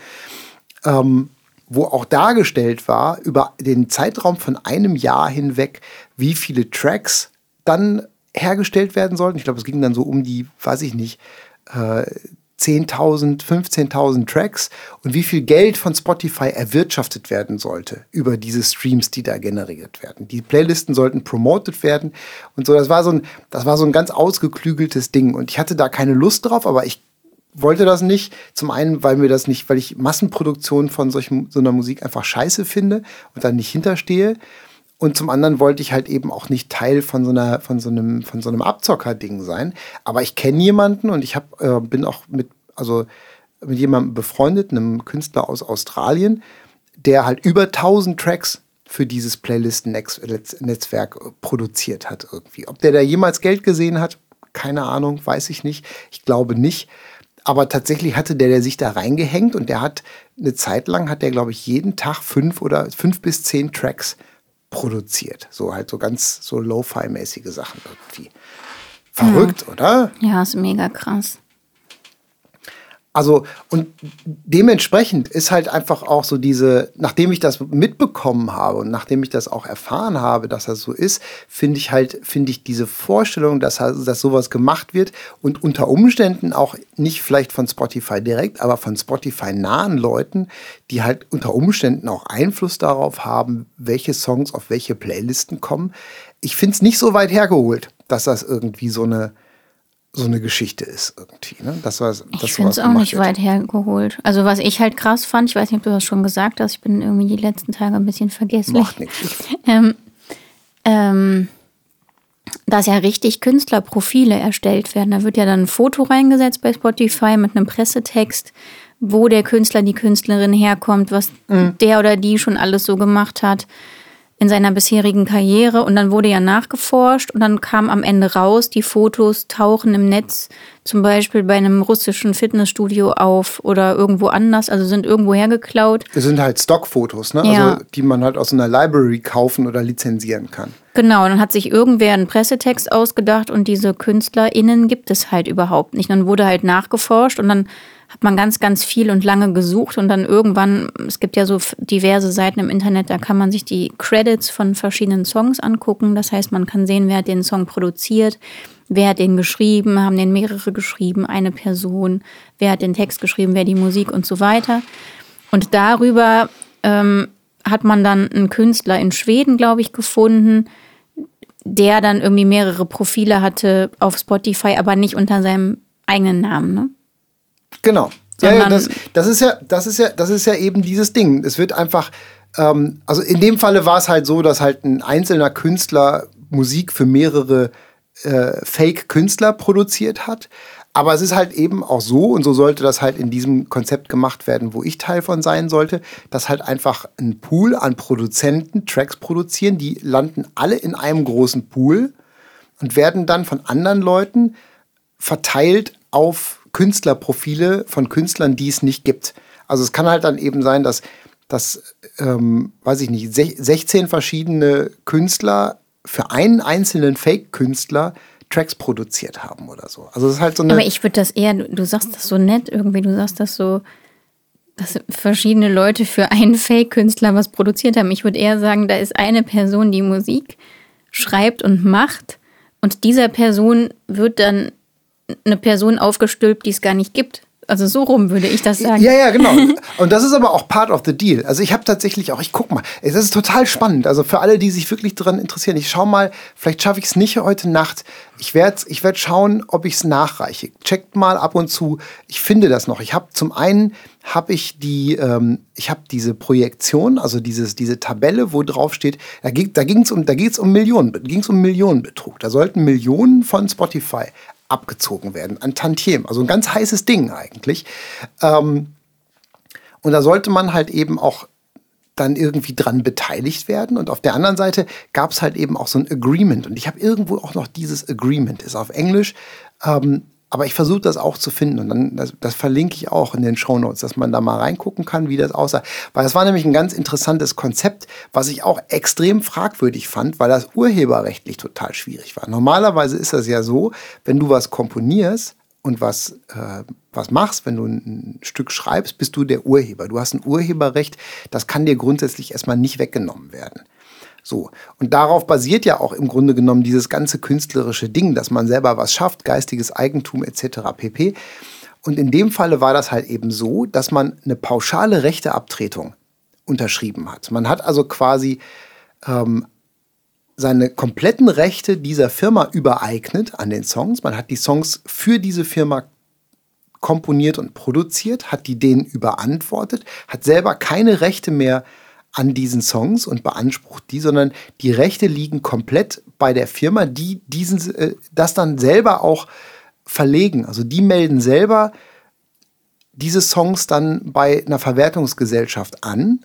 [0.84, 1.30] Ähm,
[1.75, 5.81] wo auch dargestellt war, über den Zeitraum von einem Jahr hinweg,
[6.17, 7.31] wie viele Tracks
[7.65, 9.38] dann hergestellt werden sollten.
[9.38, 11.19] Ich glaube, es ging dann so um die, weiß ich nicht,
[11.73, 12.05] äh,
[12.59, 14.69] 10.000, 15.000 Tracks
[15.03, 20.01] und wie viel Geld von Spotify erwirtschaftet werden sollte über diese Streams, die da generiert
[20.01, 20.27] werden.
[20.27, 22.13] Die Playlisten sollten promoted werden
[22.55, 22.73] und so.
[22.73, 25.89] Das war so ein, das war so ein ganz ausgeklügeltes Ding und ich hatte da
[25.89, 27.01] keine Lust drauf, aber ich
[27.54, 28.34] wollte das nicht.
[28.54, 32.24] Zum einen, weil mir das nicht, weil ich Massenproduktion von solchen, so einer Musik einfach
[32.24, 33.04] scheiße finde
[33.36, 34.36] und dann nicht hinterstehe.
[34.98, 37.89] Und zum anderen wollte ich halt eben auch nicht Teil von so einer, von so
[37.89, 39.74] einem, von so einem Abzocker-Ding sein.
[40.04, 43.06] Aber ich kenne jemanden und ich hab, äh, bin auch mit, also
[43.66, 46.44] mit jemandem befreundet, einem Künstler aus Australien,
[46.96, 52.68] der halt über 1000 Tracks für dieses Playlisten-Netzwerk produziert hat irgendwie.
[52.68, 54.20] Ob der da jemals Geld gesehen hat,
[54.54, 55.86] keine Ahnung, weiß ich nicht.
[56.12, 56.88] Ich glaube nicht.
[57.43, 60.03] Aber tatsächlich hatte der, der sich da reingehängt und der hat
[60.39, 64.17] eine Zeit lang, hat der, glaube ich, jeden Tag fünf oder fünf bis zehn Tracks
[64.69, 65.47] produziert.
[65.51, 68.32] So halt so ganz so Lo-Fi-mäßige Sachen irgendwie.
[69.12, 69.73] Verrückt, ja.
[69.73, 70.12] oder?
[70.21, 71.39] Ja, ist mega krass.
[73.15, 73.88] Also, und
[74.26, 79.30] dementsprechend ist halt einfach auch so diese, nachdem ich das mitbekommen habe und nachdem ich
[79.30, 83.60] das auch erfahren habe, dass das so ist, finde ich halt, finde ich diese Vorstellung,
[83.60, 85.12] dass, dass sowas gemacht wird
[85.43, 90.47] und unter Umständen auch nicht vielleicht von Spotify direkt, aber von Spotify nahen Leuten,
[90.89, 95.93] die halt unter Umständen auch Einfluss darauf haben, welche Songs auf welche Playlisten kommen.
[96.41, 99.34] Ich finde es nicht so weit hergeholt, dass das irgendwie so eine,
[100.15, 101.63] so eine Geschichte ist irgendwie.
[101.63, 101.80] Ne?
[101.82, 103.26] Das war, das ich finde es auch nicht wird.
[103.26, 104.19] weit hergeholt.
[104.21, 106.73] Also was ich halt krass fand, ich weiß nicht, ob du das schon gesagt hast,
[106.73, 108.73] ich bin irgendwie die letzten Tage ein bisschen vergessen.
[108.73, 109.17] Macht nichts.
[109.67, 109.95] ähm,
[110.86, 111.47] ähm,
[112.67, 115.12] dass ja richtig Künstlerprofile erstellt werden.
[115.12, 118.54] Da wird ja dann ein Foto reingesetzt bei Spotify mit einem Pressetext,
[118.99, 121.76] wo der Künstler, die Künstlerin herkommt, was mhm.
[121.82, 123.65] der oder die schon alles so gemacht hat
[124.38, 128.69] in seiner bisherigen Karriere und dann wurde ja nachgeforscht und dann kam am Ende raus,
[128.69, 130.50] die Fotos tauchen im Netz
[130.84, 136.04] zum Beispiel bei einem russischen Fitnessstudio auf oder irgendwo anders, also sind irgendwo hergeklaut.
[136.13, 137.43] Das sind halt Stockfotos, ne?
[137.46, 137.72] Ja.
[137.72, 140.74] Also die man halt aus einer Library kaufen oder lizenzieren kann.
[140.93, 145.93] Genau, dann hat sich irgendwer einen Pressetext ausgedacht und diese KünstlerInnen gibt es halt überhaupt
[145.93, 146.10] nicht.
[146.10, 147.67] Dann wurde halt nachgeforscht und dann
[148.13, 151.58] hat man ganz, ganz viel und lange gesucht und dann irgendwann, es gibt ja so
[151.78, 156.13] diverse Seiten im Internet, da kann man sich die Credits von verschiedenen Songs angucken.
[156.13, 158.38] Das heißt, man kann sehen, wer hat den Song produziert,
[158.88, 162.23] wer hat den geschrieben, haben den mehrere geschrieben, eine Person,
[162.60, 164.82] wer hat den Text geschrieben, wer die Musik und so weiter.
[165.52, 166.49] Und darüber
[166.84, 167.30] ähm,
[167.65, 170.69] hat man dann einen Künstler in Schweden, glaube ich, gefunden,
[171.65, 176.73] der dann irgendwie mehrere Profile hatte auf Spotify, aber nicht unter seinem eigenen Namen.
[176.73, 176.89] Ne?
[177.81, 178.12] Genau.
[178.41, 181.43] Ja, ja, das, das, ist ja, das ist ja, das ist ja eben dieses Ding.
[181.45, 182.12] Es wird einfach,
[182.57, 186.91] ähm, also in dem Falle war es halt so, dass halt ein einzelner Künstler Musik
[186.91, 187.71] für mehrere
[188.23, 190.49] äh, Fake-Künstler produziert hat.
[190.95, 194.09] Aber es ist halt eben auch so, und so sollte das halt in diesem Konzept
[194.09, 198.86] gemacht werden, wo ich Teil von sein sollte, dass halt einfach ein Pool an Produzenten
[198.86, 202.13] Tracks produzieren, die landen alle in einem großen Pool
[202.79, 204.55] und werden dann von anderen Leuten
[205.17, 209.33] verteilt auf Künstlerprofile von Künstlern, die es nicht gibt.
[209.67, 211.01] Also es kann halt dann eben sein, dass,
[211.47, 218.13] dass ähm, weiß ich nicht, 16 verschiedene Künstler für einen einzelnen Fake-Künstler
[218.49, 220.09] Tracks produziert haben oder so.
[220.13, 220.73] Also es ist halt so eine.
[220.73, 223.55] Aber ich würde das eher, du, du sagst das so nett irgendwie, du sagst das
[223.55, 223.81] so,
[224.75, 228.12] dass verschiedene Leute für einen Fake-Künstler was produziert haben.
[228.12, 230.57] Ich würde eher sagen, da ist eine Person, die Musik
[231.12, 232.39] schreibt und macht
[232.81, 234.71] und dieser Person wird dann
[235.45, 237.41] eine Person aufgestülpt, die es gar nicht gibt.
[237.67, 239.01] Also so rum würde ich das sagen.
[239.01, 239.51] Ja, ja, genau.
[239.97, 241.45] Und das ist aber auch part of the deal.
[241.45, 244.05] Also ich habe tatsächlich auch, ich guck mal, es ist total spannend.
[244.05, 247.15] Also für alle, die sich wirklich daran interessieren, ich schau mal, vielleicht schaffe ich es
[247.15, 248.03] nicht heute Nacht.
[248.38, 250.71] Ich werde ich werd schauen, ob ich es nachreiche.
[250.83, 251.99] Checkt mal ab und zu.
[252.27, 252.99] Ich finde das noch.
[252.99, 257.99] Ich habe zum einen habe ich die, ähm, ich habe diese Projektion, also dieses, diese
[257.99, 262.39] Tabelle, wo drauf steht, da ging ging's um, da geht's um Millionen, ging's um Millionenbetrug.
[262.39, 264.25] Da sollten Millionen von Spotify
[264.73, 266.25] abgezogen werden an Tantiem.
[266.25, 267.86] Also ein ganz heißes Ding eigentlich.
[268.41, 268.88] Ähm,
[270.01, 271.47] und da sollte man halt eben auch
[272.15, 273.97] dann irgendwie dran beteiligt werden.
[273.97, 276.67] Und auf der anderen Seite gab es halt eben auch so ein Agreement.
[276.67, 279.33] Und ich habe irgendwo auch noch dieses Agreement, ist auf Englisch.
[279.83, 280.23] Ähm,
[280.54, 283.42] aber ich versuche das auch zu finden und dann, das, das verlinke ich auch in
[283.42, 285.82] den Show Notes, dass man da mal reingucken kann, wie das aussah.
[286.13, 290.50] Weil das war nämlich ein ganz interessantes Konzept, was ich auch extrem fragwürdig fand, weil
[290.50, 292.48] das urheberrechtlich total schwierig war.
[292.48, 293.94] Normalerweise ist das ja so,
[294.26, 299.36] wenn du was komponierst und was, äh, was machst, wenn du ein Stück schreibst, bist
[299.36, 300.08] du der Urheber.
[300.08, 301.18] Du hast ein Urheberrecht,
[301.50, 303.82] das kann dir grundsätzlich erstmal nicht weggenommen werden.
[304.43, 304.69] So.
[304.99, 308.97] Und darauf basiert ja auch im Grunde genommen dieses ganze künstlerische Ding, dass man selber
[308.97, 310.79] was schafft, geistiges Eigentum etc.
[310.95, 311.34] pp.
[312.06, 316.15] Und in dem Falle war das halt eben so, dass man eine pauschale Rechteabtretung
[316.65, 317.49] unterschrieben hat.
[317.51, 318.60] Man hat also quasi
[319.25, 319.65] ähm,
[320.58, 324.23] seine kompletten Rechte dieser Firma übereignet an den Songs.
[324.23, 326.03] Man hat die Songs für diese Firma
[326.99, 331.84] komponiert und produziert, hat die denen überantwortet, hat selber keine Rechte mehr
[332.34, 337.41] an diesen Songs und beansprucht die, sondern die Rechte liegen komplett bei der Firma, die
[337.48, 339.48] diesen, äh, das dann selber auch
[340.06, 340.65] verlegen.
[340.65, 341.93] Also die melden selber
[343.13, 346.43] diese Songs dann bei einer Verwertungsgesellschaft an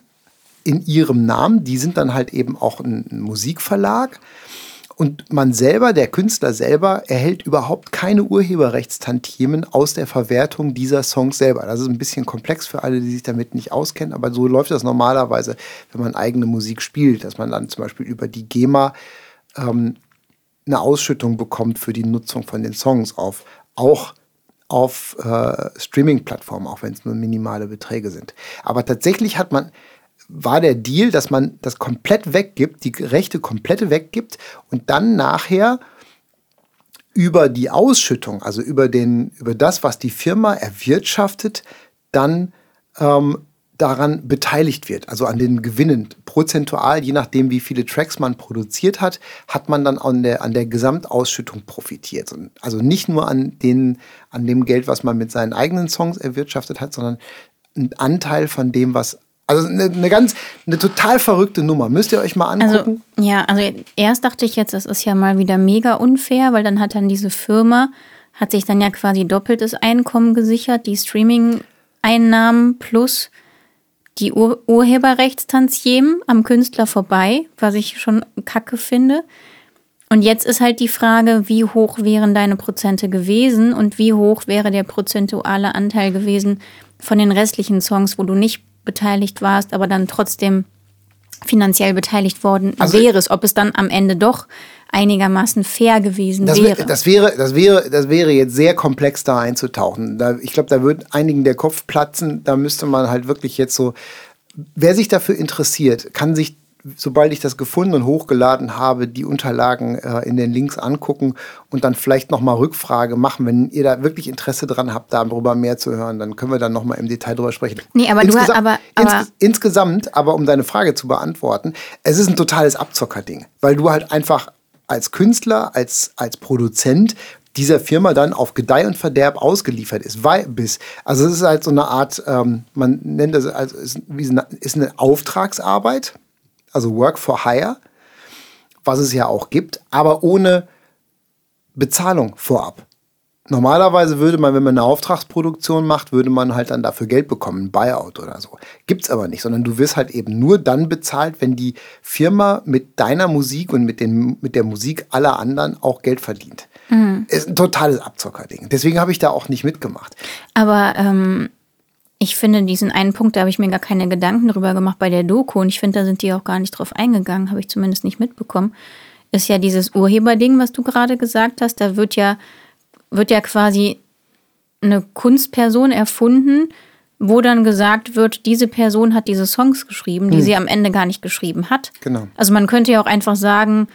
[0.63, 1.63] in ihrem Namen.
[1.63, 4.19] Die sind dann halt eben auch ein Musikverlag.
[4.99, 11.37] Und man selber, der Künstler selber, erhält überhaupt keine Urheberrechtstantiemen aus der Verwertung dieser Songs
[11.37, 11.65] selber.
[11.65, 14.71] Das ist ein bisschen komplex für alle, die sich damit nicht auskennen, aber so läuft
[14.71, 15.55] das normalerweise,
[15.93, 18.93] wenn man eigene Musik spielt, dass man dann zum Beispiel über die GEMA
[19.55, 19.95] ähm,
[20.67, 24.15] eine Ausschüttung bekommt für die Nutzung von den Songs auf auch
[24.67, 28.33] auf äh, Streaming-Plattformen, auch wenn es nur minimale Beträge sind.
[28.63, 29.71] Aber tatsächlich hat man
[30.29, 34.37] war der Deal, dass man das komplett weggibt, die Rechte komplett weggibt
[34.69, 35.79] und dann nachher
[37.13, 41.63] über die Ausschüttung, also über, den, über das, was die Firma erwirtschaftet,
[42.11, 42.53] dann
[42.97, 43.39] ähm,
[43.79, 46.09] daran beteiligt wird, also an den Gewinnen.
[46.25, 50.53] Prozentual, je nachdem, wie viele Tracks man produziert hat, hat man dann an der, an
[50.53, 52.33] der Gesamtausschüttung profitiert.
[52.61, 53.97] Also nicht nur an, den,
[54.29, 57.17] an dem Geld, was man mit seinen eigenen Songs erwirtschaftet hat, sondern
[57.75, 60.35] ein Anteil von dem, was also eine, eine, ganz,
[60.67, 61.89] eine total verrückte Nummer.
[61.89, 63.01] Müsst ihr euch mal also, angucken.
[63.17, 66.63] Also, ja, also erst dachte ich jetzt, das ist ja mal wieder mega unfair, weil
[66.63, 67.89] dann hat dann diese Firma,
[68.33, 73.31] hat sich dann ja quasi doppeltes Einkommen gesichert, die Streaming-Einnahmen plus
[74.19, 79.23] die Ur Urheberrechtstantiemen am Künstler vorbei, was ich schon kacke finde.
[80.11, 84.43] Und jetzt ist halt die Frage, wie hoch wären deine Prozente gewesen und wie hoch
[84.45, 86.59] wäre der prozentuale Anteil gewesen
[86.99, 90.65] von den restlichen Songs, wo du nicht beteiligt warst, aber dann trotzdem
[91.45, 94.47] finanziell beteiligt worden also, wärst, ob es dann am Ende doch
[94.91, 96.85] einigermaßen fair gewesen das wäre.
[96.85, 100.17] Das wäre, das wäre, das wäre jetzt sehr komplex da einzutauchen.
[100.17, 102.43] Da, ich glaube, da wird einigen der Kopf platzen.
[102.43, 103.93] Da müsste man halt wirklich jetzt so,
[104.75, 106.57] wer sich dafür interessiert, kann sich
[106.95, 111.35] sobald ich das gefunden und hochgeladen habe, die Unterlagen äh, in den Links angucken
[111.69, 113.45] und dann vielleicht nochmal Rückfrage machen.
[113.45, 116.73] Wenn ihr da wirklich Interesse dran habt, darüber mehr zu hören, dann können wir dann
[116.73, 117.81] nochmal im Detail drüber sprechen.
[117.93, 122.17] Nee, aber insgesamt, du aber, aber ins, insgesamt, aber um deine Frage zu beantworten, es
[122.17, 124.47] ist ein totales Abzockerding, weil du halt einfach
[124.87, 127.15] als Künstler, als, als Produzent
[127.57, 130.23] dieser Firma dann auf Gedeih und Verderb ausgeliefert ist.
[130.23, 133.99] Weil, bis, also es ist halt so eine Art, ähm, man nennt das als ist,
[134.61, 136.13] ist eine Auftragsarbeit
[136.71, 137.77] also Work for Hire,
[138.83, 140.67] was es ja auch gibt, aber ohne
[141.75, 142.85] Bezahlung vorab.
[143.51, 147.65] Normalerweise würde man, wenn man eine Auftragsproduktion macht, würde man halt dann dafür Geld bekommen,
[147.65, 148.59] ein Buyout oder so.
[148.85, 152.61] Gibt es aber nicht, sondern du wirst halt eben nur dann bezahlt, wenn die Firma
[152.65, 156.67] mit deiner Musik und mit, den, mit der Musik aller anderen auch Geld verdient.
[156.89, 157.25] Mhm.
[157.27, 158.69] Ist ein totales Abzockerding.
[158.69, 160.15] Deswegen habe ich da auch nicht mitgemacht.
[160.53, 161.49] Aber ähm,
[162.19, 165.09] ich finde diesen einen Punkt, da habe ich mir gar keine Gedanken drüber gemacht bei
[165.09, 167.69] der Doku und ich finde, da sind die auch gar nicht drauf eingegangen, habe ich
[167.69, 168.75] zumindest nicht mitbekommen.
[169.31, 172.37] Ist ja dieses Urheberding, was du gerade gesagt hast, da wird ja,
[173.09, 173.99] wird ja quasi
[174.81, 176.69] eine Kunstperson erfunden,
[177.19, 180.43] wo dann gesagt wird, diese Person hat diese Songs geschrieben, die hm.
[180.43, 181.91] sie am Ende gar nicht geschrieben hat.
[182.01, 182.27] Genau.
[182.35, 183.87] Also man könnte ja auch einfach sagen,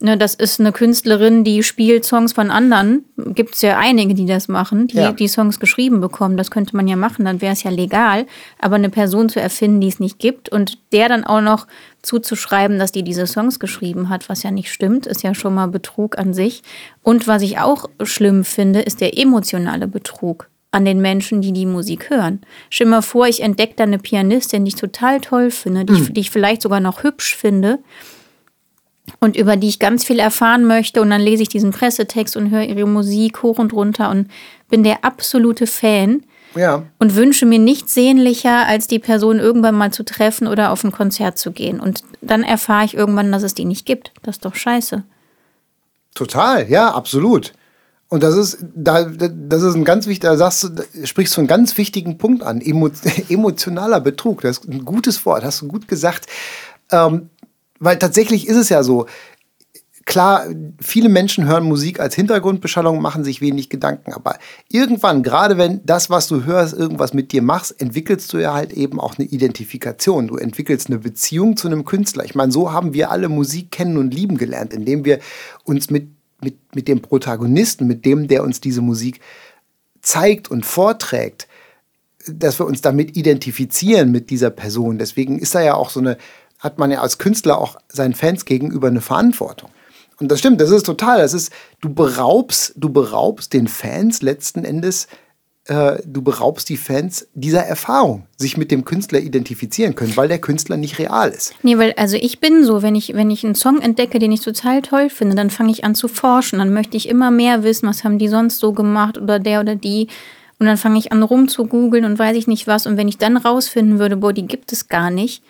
[0.00, 3.04] ne, das ist eine Künstlerin, die spielt Songs von anderen.
[3.16, 5.12] Gibt es ja einige, die das machen, die ja.
[5.12, 6.36] die Songs geschrieben bekommen.
[6.36, 8.26] Das könnte man ja machen, dann wäre es ja legal.
[8.58, 11.66] Aber eine Person zu erfinden, die es nicht gibt und der dann auch noch
[12.02, 15.66] zuzuschreiben, dass die diese Songs geschrieben hat, was ja nicht stimmt, ist ja schon mal
[15.66, 16.62] Betrug an sich.
[17.02, 21.66] Und was ich auch schlimm finde, ist der emotionale Betrug an den Menschen, die die
[21.66, 22.40] Musik hören.
[22.70, 25.92] Stell dir mal vor, ich entdecke da eine Pianistin, die ich total toll finde, die,
[25.92, 26.02] mhm.
[26.02, 27.80] ich, die ich vielleicht sogar noch hübsch finde
[29.20, 31.00] und über die ich ganz viel erfahren möchte.
[31.02, 34.28] Und dann lese ich diesen Pressetext und höre ihre Musik hoch und runter und
[34.68, 36.24] bin der absolute Fan.
[36.56, 36.82] Ja.
[36.98, 40.90] Und wünsche mir nichts sehnlicher, als die Person irgendwann mal zu treffen oder auf ein
[40.90, 41.78] Konzert zu gehen.
[41.78, 44.10] Und dann erfahre ich irgendwann, dass es die nicht gibt.
[44.22, 45.04] Das ist doch scheiße.
[46.14, 47.52] Total, ja, absolut.
[48.08, 51.46] Und das ist, da, das ist ein ganz wichtiger, da sagst du, sprichst du einen
[51.46, 52.60] ganz wichtigen Punkt an.
[52.60, 52.90] Emo,
[53.28, 54.40] emotionaler Betrug.
[54.40, 56.26] Das ist ein gutes Wort, hast du gut gesagt.
[56.90, 57.30] Ähm,
[57.80, 59.06] weil tatsächlich ist es ja so,
[60.04, 60.46] klar,
[60.80, 64.38] viele Menschen hören Musik als Hintergrundbeschallung, machen sich wenig Gedanken, aber
[64.68, 68.72] irgendwann, gerade wenn das, was du hörst, irgendwas mit dir machst, entwickelst du ja halt
[68.72, 70.28] eben auch eine Identifikation.
[70.28, 72.24] Du entwickelst eine Beziehung zu einem Künstler.
[72.24, 75.20] Ich meine, so haben wir alle Musik kennen und lieben gelernt, indem wir
[75.64, 76.08] uns mit,
[76.42, 79.20] mit, mit dem Protagonisten, mit dem, der uns diese Musik
[80.02, 81.46] zeigt und vorträgt,
[82.26, 84.98] dass wir uns damit identifizieren mit dieser Person.
[84.98, 86.18] Deswegen ist da ja auch so eine
[86.60, 89.70] hat man ja als Künstler auch seinen Fans gegenüber eine Verantwortung.
[90.20, 94.64] Und das stimmt, das ist total, das ist, du beraubst, du beraubst den Fans letzten
[94.64, 95.08] Endes,
[95.64, 100.38] äh, du beraubst die Fans dieser Erfahrung, sich mit dem Künstler identifizieren können, weil der
[100.38, 101.54] Künstler nicht real ist.
[101.62, 104.42] Nee, weil, also ich bin so, wenn ich, wenn ich einen Song entdecke, den ich
[104.42, 107.88] total toll finde, dann fange ich an zu forschen, dann möchte ich immer mehr wissen,
[107.88, 110.08] was haben die sonst so gemacht oder der oder die.
[110.58, 112.86] Und dann fange ich an rum zu googeln und weiß ich nicht was.
[112.86, 115.42] Und wenn ich dann rausfinden würde, boah, die gibt es gar nicht,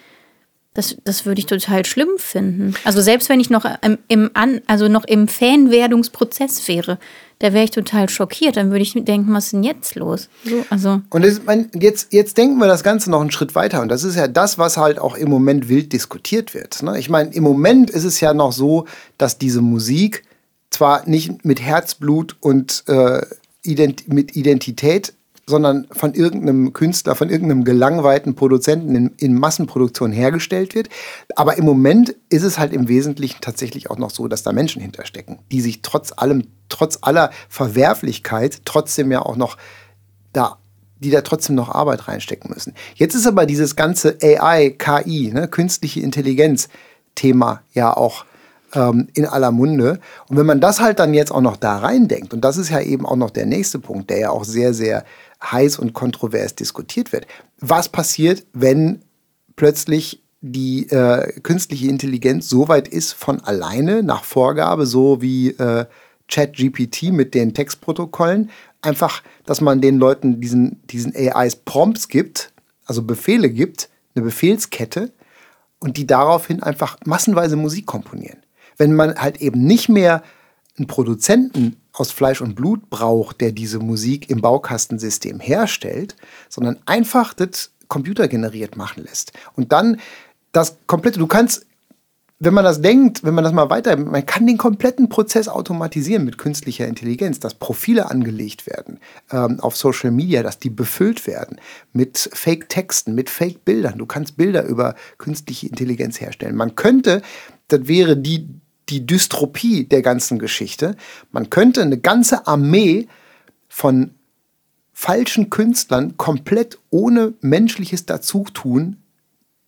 [0.75, 2.75] das, das würde ich total schlimm finden.
[2.85, 6.99] Also selbst wenn ich noch im, im, An, also noch im Fanwerdungsprozess wäre,
[7.41, 8.57] da wäre ich total schockiert.
[8.57, 10.29] Dann würde ich denken, was ist denn jetzt los?
[10.45, 11.01] So, also.
[11.11, 13.81] Und das, mein, jetzt, jetzt denken wir das Ganze noch einen Schritt weiter.
[13.81, 16.83] Und das ist ja das, was halt auch im Moment wild diskutiert wird.
[16.85, 16.99] Ne?
[17.01, 18.87] Ich meine, im Moment ist es ja noch so,
[19.19, 20.23] dass diese Musik
[20.71, 23.23] zwar nicht mit Herzblut und äh,
[23.63, 25.15] ident mit Identität
[25.51, 30.89] sondern von irgendeinem Künstler, von irgendeinem gelangweilten Produzenten in, in, Massenproduktion hergestellt wird.
[31.37, 34.81] Aber im Moment ist es halt im Wesentlichen tatsächlich auch noch so, dass da Menschen
[34.81, 39.59] hinterstecken, die sich trotz allem, trotz aller Verwerflichkeit trotzdem ja auch noch
[40.33, 40.57] da
[41.03, 42.75] die da trotzdem noch Arbeit reinstecken müssen.
[42.95, 46.69] Jetzt ist aber dieses ganze AI, KI, ne, künstliche Intelligenz
[47.15, 48.27] Thema ja auch
[48.75, 50.01] ähm, in aller Munde.
[50.29, 52.81] Und wenn man das halt dann jetzt auch noch da reindenkt, und das ist ja
[52.81, 55.05] eben auch noch der nächste Punkt, der ja auch sehr, sehr
[55.43, 57.27] heiß und kontrovers diskutiert wird.
[57.59, 59.03] Was passiert, wenn
[59.57, 65.87] plötzlich die äh, künstliche Intelligenz so weit ist von alleine nach Vorgabe, so wie äh,
[66.29, 68.51] ChatGPT mit den Textprotokollen,
[68.83, 72.53] einfach, dass man den Leuten diesen, diesen AIs Prompts gibt,
[72.87, 75.13] also Befehle gibt, eine Befehlskette
[75.79, 78.39] und die daraufhin einfach massenweise Musik komponieren.
[78.77, 80.23] Wenn man halt eben nicht mehr
[80.79, 86.17] einen Produzenten aus Fleisch und Blut braucht, der diese Musik im Baukastensystem herstellt,
[86.49, 89.33] sondern einfach das computergeneriert machen lässt.
[89.57, 90.01] Und dann
[90.53, 91.67] das komplette, du kannst,
[92.39, 96.25] wenn man das denkt, wenn man das mal weiter, man kann den kompletten Prozess automatisieren
[96.25, 98.99] mit künstlicher Intelligenz, dass Profile angelegt werden
[99.31, 101.61] ähm, auf Social Media, dass die befüllt werden
[101.93, 103.99] mit Fake-Texten, mit Fake-Bildern.
[103.99, 106.57] Du kannst Bilder über künstliche Intelligenz herstellen.
[106.57, 107.21] Man könnte,
[107.69, 108.49] das wäre die
[108.91, 110.97] die Dystropie der ganzen Geschichte.
[111.31, 113.09] Man könnte eine ganze Armee
[113.69, 114.11] von
[114.93, 118.97] falschen Künstlern komplett ohne menschliches Dazutun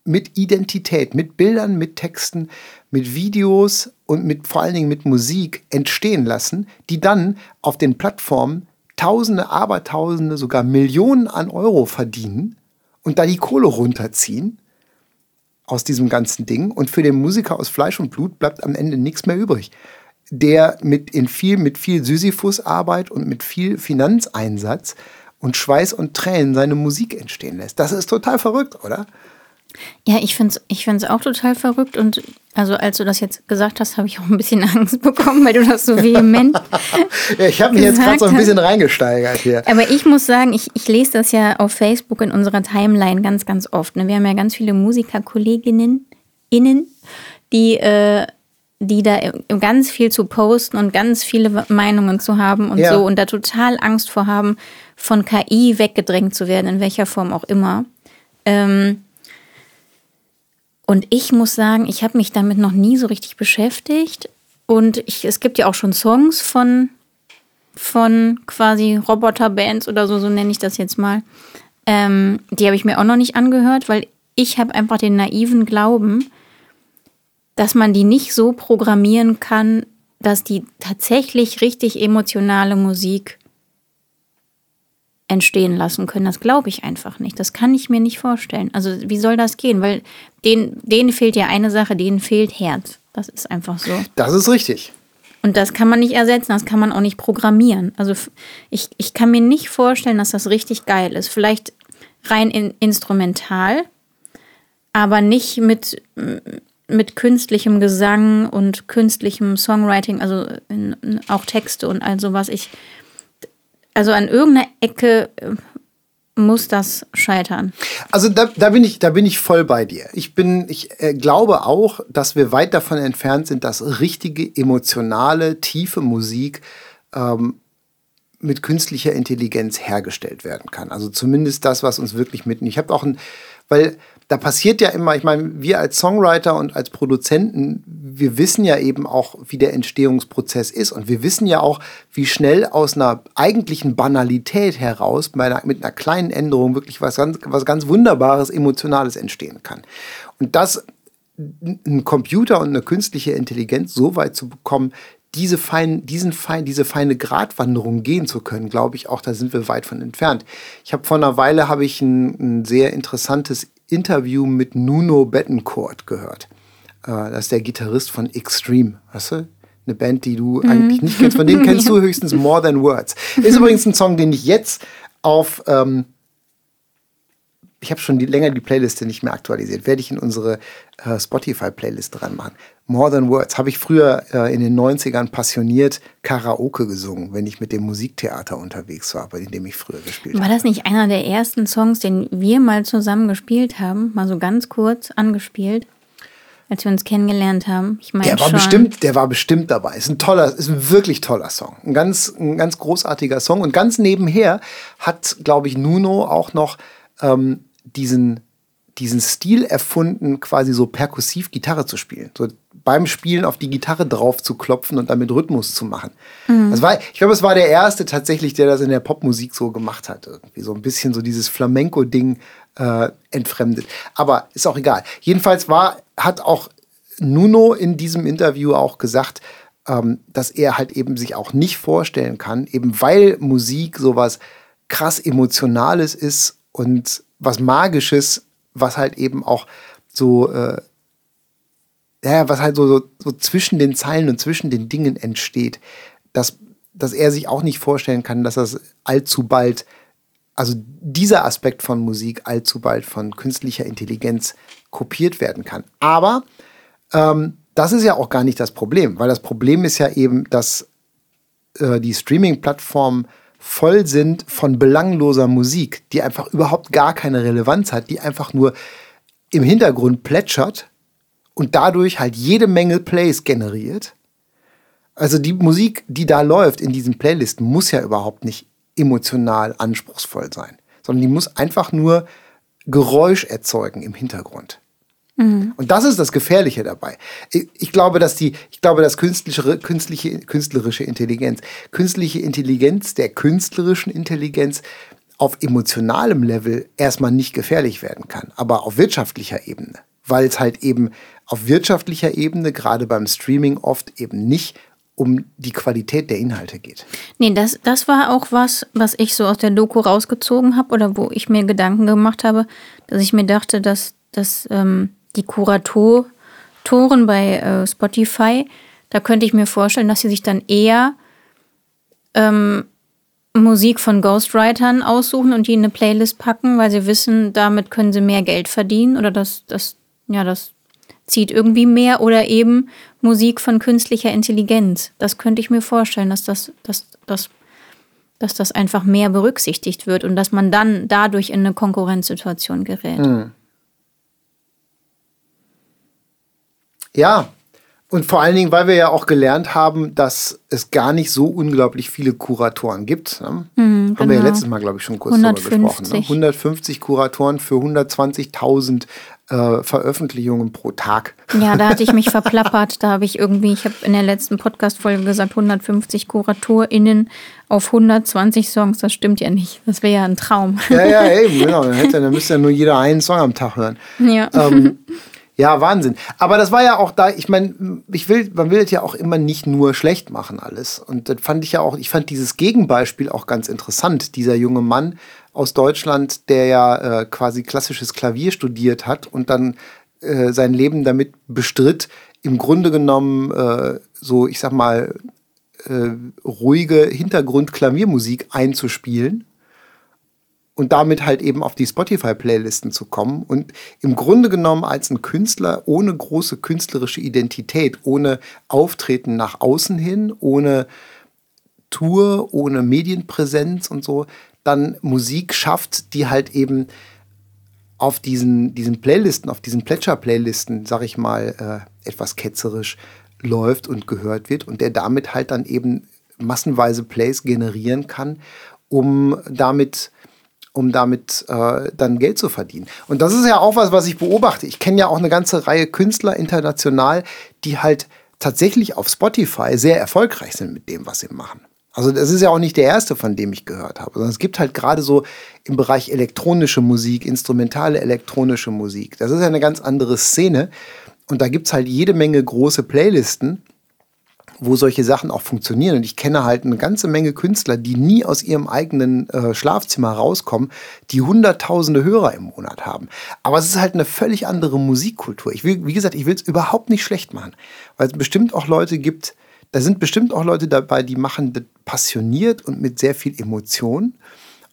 [0.04, 2.48] mit Identität, mit Bildern, mit Texten,
[2.90, 7.96] mit Videos und mit vor allen Dingen mit Musik entstehen lassen, die dann auf den
[7.96, 12.56] Plattformen Tausende, Abertausende, sogar Millionen an Euro verdienen
[13.02, 14.58] und da die Kohle runterziehen
[15.66, 16.70] aus diesem ganzen Ding.
[16.70, 19.70] Und für den Musiker aus Fleisch und Blut bleibt am Ende nichts mehr übrig.
[20.30, 24.94] Der mit, in viel, mit viel Sisyphus-Arbeit und mit viel Finanzeinsatz
[25.38, 27.78] und Schweiß und Tränen seine Musik entstehen lässt.
[27.78, 29.06] Das ist total verrückt, oder?
[30.06, 31.96] Ja, ich finde es ich find's auch total verrückt.
[31.96, 32.22] Und
[32.54, 35.54] also als du das jetzt gesagt hast, habe ich auch ein bisschen Angst bekommen, weil
[35.54, 36.60] du das so vehement.
[37.38, 39.62] ja, ich habe mich jetzt gerade so ein bisschen reingesteigert hier.
[39.66, 43.46] Aber ich muss sagen, ich, ich lese das ja auf Facebook in unserer Timeline ganz,
[43.46, 43.96] ganz oft.
[43.96, 44.06] Ne?
[44.06, 46.06] Wir haben ja ganz viele Musikerkolleginnen,
[46.50, 46.86] innen,
[47.52, 48.26] die, äh,
[48.80, 49.18] die da
[49.60, 52.92] ganz viel zu posten und ganz viele Meinungen zu haben und ja.
[52.92, 54.56] so und da total Angst vor haben,
[54.96, 57.84] von KI weggedrängt zu werden, in welcher Form auch immer.
[58.44, 59.04] Ähm,
[60.92, 64.28] und ich muss sagen, ich habe mich damit noch nie so richtig beschäftigt.
[64.66, 66.90] Und ich, es gibt ja auch schon Songs von,
[67.74, 71.22] von quasi Roboterbands oder so, so nenne ich das jetzt mal.
[71.86, 75.64] Ähm, die habe ich mir auch noch nicht angehört, weil ich habe einfach den naiven
[75.64, 76.30] Glauben,
[77.56, 79.86] dass man die nicht so programmieren kann,
[80.20, 83.38] dass die tatsächlich richtig emotionale Musik
[85.28, 86.24] entstehen lassen können.
[86.24, 87.38] Das glaube ich einfach nicht.
[87.40, 88.70] Das kann ich mir nicht vorstellen.
[88.72, 89.80] Also wie soll das gehen?
[89.80, 90.02] Weil
[90.44, 92.98] denen, denen fehlt ja eine Sache, denen fehlt Herz.
[93.12, 93.92] Das ist einfach so.
[94.14, 94.92] Das ist richtig.
[95.42, 97.92] Und das kann man nicht ersetzen, das kann man auch nicht programmieren.
[97.96, 98.14] Also
[98.70, 101.28] ich, ich kann mir nicht vorstellen, dass das richtig geil ist.
[101.28, 101.72] Vielleicht
[102.24, 103.82] rein in, instrumental,
[104.92, 106.00] aber nicht mit,
[106.86, 112.48] mit künstlichem Gesang und künstlichem Songwriting, also in, auch Texte und all sowas.
[112.48, 112.70] Ich,
[113.94, 115.54] also an irgendeiner Ecke äh,
[116.34, 117.72] muss das scheitern.
[118.10, 120.08] Also da, da, bin ich, da bin ich voll bei dir.
[120.14, 125.60] Ich bin, ich äh, glaube auch, dass wir weit davon entfernt sind, dass richtige, emotionale,
[125.60, 126.62] tiefe Musik
[127.14, 127.60] ähm,
[128.40, 130.90] mit künstlicher Intelligenz hergestellt werden kann.
[130.90, 132.66] Also zumindest das, was uns wirklich mitten.
[132.66, 133.18] Ich habe auch ein,
[133.68, 133.98] weil
[134.32, 138.78] da passiert ja immer, ich meine, wir als Songwriter und als Produzenten, wir wissen ja
[138.78, 140.90] eben auch, wie der Entstehungsprozess ist.
[140.90, 141.80] Und wir wissen ja auch,
[142.14, 147.40] wie schnell aus einer eigentlichen Banalität heraus, einer, mit einer kleinen Änderung wirklich was ganz,
[147.44, 149.82] was ganz Wunderbares, Emotionales entstehen kann.
[150.40, 150.86] Und das,
[151.36, 154.94] ein Computer und eine künstliche Intelligenz so weit zu bekommen,
[155.34, 159.52] diese, fein, diesen fein, diese feine Gratwanderung gehen zu können, glaube ich auch, da sind
[159.52, 160.46] wir weit von entfernt.
[160.84, 166.06] Ich habe vor einer Weile habe ich ein, ein sehr interessantes Interview mit Nuno Bettencourt
[166.06, 166.48] gehört.
[167.04, 169.48] Äh, das ist der Gitarrist von Extreme, weißt du?
[169.86, 170.70] Eine Band, die du mhm.
[170.70, 171.36] eigentlich nicht kennst.
[171.36, 173.14] Von denen kennst du höchstens More Than Words.
[173.36, 174.84] Ist übrigens ein Song, den ich jetzt
[175.22, 176.06] auf ähm,
[177.82, 179.86] ich habe schon die, länger die Playliste nicht mehr aktualisiert.
[179.86, 180.58] Werde ich in unsere
[181.04, 182.52] äh, Spotify-Playlist reinmachen.
[182.92, 187.58] More Than Words habe ich früher äh, in den 90ern passioniert Karaoke gesungen, wenn ich
[187.58, 190.44] mit dem Musiktheater unterwegs war, bei dem ich früher gespielt habe.
[190.44, 194.12] War das nicht einer der ersten Songs, den wir mal zusammen gespielt haben?
[194.14, 195.86] Mal so ganz kurz angespielt?
[196.68, 197.98] als wir uns kennengelernt haben.
[198.00, 198.54] Ich meine der war schon.
[198.54, 199.94] bestimmt, der war bestimmt dabei.
[199.94, 203.60] Ist ein toller, ist ein wirklich toller Song, ein ganz, ein ganz großartiger Song.
[203.60, 204.58] Und ganz nebenher
[204.98, 206.78] hat, glaube ich, Nuno auch noch
[207.20, 208.40] ähm, diesen,
[208.98, 212.30] diesen Stil erfunden, quasi so perkussiv Gitarre zu spielen.
[212.36, 212.48] So
[212.84, 216.10] beim Spielen auf die Gitarre drauf zu klopfen und damit Rhythmus zu machen.
[216.48, 216.70] Mhm.
[216.70, 219.70] Das war, ich glaube, es war der erste tatsächlich, der das in der Popmusik so
[219.70, 220.26] gemacht hat.
[220.26, 222.38] Irgendwie so ein bisschen so dieses Flamenco-Ding
[222.76, 223.86] äh, entfremdet.
[224.14, 225.04] Aber ist auch egal.
[225.20, 226.68] Jedenfalls war, hat auch
[227.18, 229.40] Nuno in diesem Interview auch gesagt,
[229.86, 234.38] ähm, dass er halt eben sich auch nicht vorstellen kann, eben weil Musik sowas
[234.88, 239.66] krass Emotionales ist und was Magisches, was halt eben auch
[240.08, 240.80] so, äh,
[242.24, 245.80] ja, was halt so, so, so, zwischen den Zeilen und zwischen den Dingen entsteht,
[246.32, 246.58] dass,
[246.94, 249.84] dass er sich auch nicht vorstellen kann, dass das allzu bald,
[250.54, 254.54] also dieser Aspekt von Musik allzu bald von künstlicher Intelligenz
[254.90, 255.84] kopiert werden kann.
[255.98, 256.44] Aber
[257.12, 260.44] ähm, das ist ja auch gar nicht das Problem, weil das Problem ist ja eben,
[260.50, 260.88] dass
[261.78, 263.26] äh, die Streaming-Plattformen
[263.64, 268.74] voll sind von belangloser Musik, die einfach überhaupt gar keine Relevanz hat, die einfach nur
[269.50, 270.90] im Hintergrund plätschert
[271.54, 274.16] und dadurch halt jede Menge Plays generiert.
[275.14, 280.52] Also die Musik, die da läuft in diesen Playlisten, muss ja überhaupt nicht emotional anspruchsvoll
[280.52, 282.26] sein, sondern die muss einfach nur
[282.86, 284.80] Geräusch erzeugen im Hintergrund.
[285.36, 285.72] Mhm.
[285.76, 287.18] Und das ist das Gefährliche dabei.
[287.50, 291.60] Ich, ich, glaube, dass die, ich glaube, dass künstliche, künstliche, künstlerische Intelligenz,
[291.90, 294.82] künstliche Intelligenz der künstlerischen Intelligenz
[295.38, 299.98] auf emotionalem Level erstmal nicht gefährlich werden kann, aber auf wirtschaftlicher Ebene.
[300.24, 301.10] Weil es halt eben
[301.46, 304.78] auf wirtschaftlicher Ebene, gerade beim Streaming, oft eben nicht
[305.14, 307.06] um die Qualität der Inhalte geht.
[307.38, 311.16] Nee, das, das war auch was, was ich so aus der Doku rausgezogen habe oder
[311.16, 312.66] wo ich mir Gedanken gemacht habe,
[313.08, 316.26] dass ich mir dachte, dass, dass ähm, die Kuratoren
[317.26, 318.66] bei äh, Spotify,
[319.10, 321.14] da könnte ich mir vorstellen, dass sie sich dann eher
[322.34, 322.84] ähm,
[323.54, 328.12] Musik von Ghostwritern aussuchen und die in eine Playlist packen, weil sie wissen, damit können
[328.12, 329.96] sie mehr Geld verdienen oder das, das,
[330.28, 330.72] ja, das
[331.26, 332.88] zieht irgendwie mehr oder eben
[333.20, 335.12] Musik von künstlicher Intelligenz.
[335.18, 337.50] Das könnte ich mir vorstellen, dass das, dass, dass,
[338.38, 343.18] dass das einfach mehr berücksichtigt wird und dass man dann dadurch in eine Konkurrenzsituation gerät.
[343.18, 343.52] Mhm.
[347.16, 347.48] Ja,
[348.12, 351.46] Und vor allen Dingen, weil wir ja auch gelernt haben, dass es gar nicht so
[351.46, 353.40] unglaublich viele Kuratoren gibt.
[353.40, 353.64] Ne?
[353.76, 354.18] Mhm, haben genau.
[354.18, 354.50] wir ja genau.
[354.50, 355.70] letztes Mal, glaube ich, schon kurz 150.
[355.70, 356.18] darüber gesprochen.
[356.18, 356.22] Ne?
[356.22, 359.06] 150 Kuratoren für 120.000
[359.48, 361.34] äh, Veröffentlichungen pro Tag.
[361.58, 363.02] Ja, da hatte ich mich verplappert.
[363.02, 367.30] Da habe ich irgendwie, ich habe in der letzten Podcast-Folge gesagt, 150 KuratorInnen
[367.70, 368.98] auf 120 Songs.
[368.98, 369.80] Das stimmt ja nicht.
[369.86, 370.78] Das wäre ja ein Traum.
[370.90, 371.84] Ja, ja, eben, genau.
[371.84, 373.98] Dann, hätte, dann müsste ja nur jeder einen Song am Tag hören.
[374.18, 374.50] Ja.
[374.52, 374.98] Ähm,
[375.62, 376.16] Ja, Wahnsinn.
[376.38, 379.14] Aber das war ja auch da, ich meine, ich will, man will es ja auch
[379.14, 380.98] immer nicht nur schlecht machen alles.
[380.98, 384.34] Und das fand ich ja auch, ich fand dieses Gegenbeispiel auch ganz interessant.
[384.34, 385.20] Dieser junge Mann
[385.52, 389.76] aus Deutschland, der ja äh, quasi klassisches Klavier studiert hat und dann
[390.20, 392.08] äh, sein Leben damit bestritt,
[392.42, 395.14] im Grunde genommen äh, so, ich sag mal,
[395.84, 396.10] äh,
[396.44, 399.44] ruhige Hintergrund-Klaviermusik einzuspielen
[400.74, 405.20] und damit halt eben auf die Spotify-Playlisten zu kommen und im Grunde genommen als ein
[405.20, 410.86] Künstler ohne große künstlerische Identität, ohne Auftreten nach außen hin, ohne
[411.90, 414.26] Tour, ohne Medienpräsenz und so,
[414.64, 416.86] dann Musik schafft, die halt eben
[417.98, 422.96] auf diesen, diesen Playlisten, auf diesen Plätscher-Playlisten, sag ich mal, äh, etwas ketzerisch
[423.42, 426.08] läuft und gehört wird und der damit halt dann eben
[426.38, 428.40] massenweise Plays generieren kann,
[428.88, 430.10] um damit
[430.72, 432.86] um damit äh, dann Geld zu verdienen.
[433.08, 434.66] Und das ist ja auch was, was ich beobachte.
[434.66, 437.24] Ich kenne ja auch eine ganze Reihe Künstler international,
[437.64, 438.08] die halt
[438.38, 441.60] tatsächlich auf Spotify sehr erfolgreich sind mit dem, was sie machen.
[441.92, 444.38] Also das ist ja auch nicht der erste, von dem ich gehört habe, sondern es
[444.38, 445.24] gibt halt gerade so
[445.64, 449.18] im Bereich elektronische Musik, instrumentale elektronische Musik.
[449.18, 450.70] Das ist ja eine ganz andere Szene.
[451.28, 453.62] Und da gibt es halt jede Menge große Playlisten,
[454.64, 455.96] wo solche Sachen auch funktionieren.
[455.96, 460.12] Und ich kenne halt eine ganze Menge Künstler, die nie aus ihrem eigenen äh, Schlafzimmer
[460.12, 460.70] rauskommen,
[461.10, 463.08] die hunderttausende Hörer im Monat haben.
[463.42, 465.52] Aber es ist halt eine völlig andere Musikkultur.
[465.52, 467.54] Ich will, wie gesagt, ich will es überhaupt nicht schlecht machen,
[467.96, 469.34] weil es bestimmt auch Leute gibt,
[469.72, 474.14] da sind bestimmt auch Leute dabei, die machen das passioniert und mit sehr viel Emotion.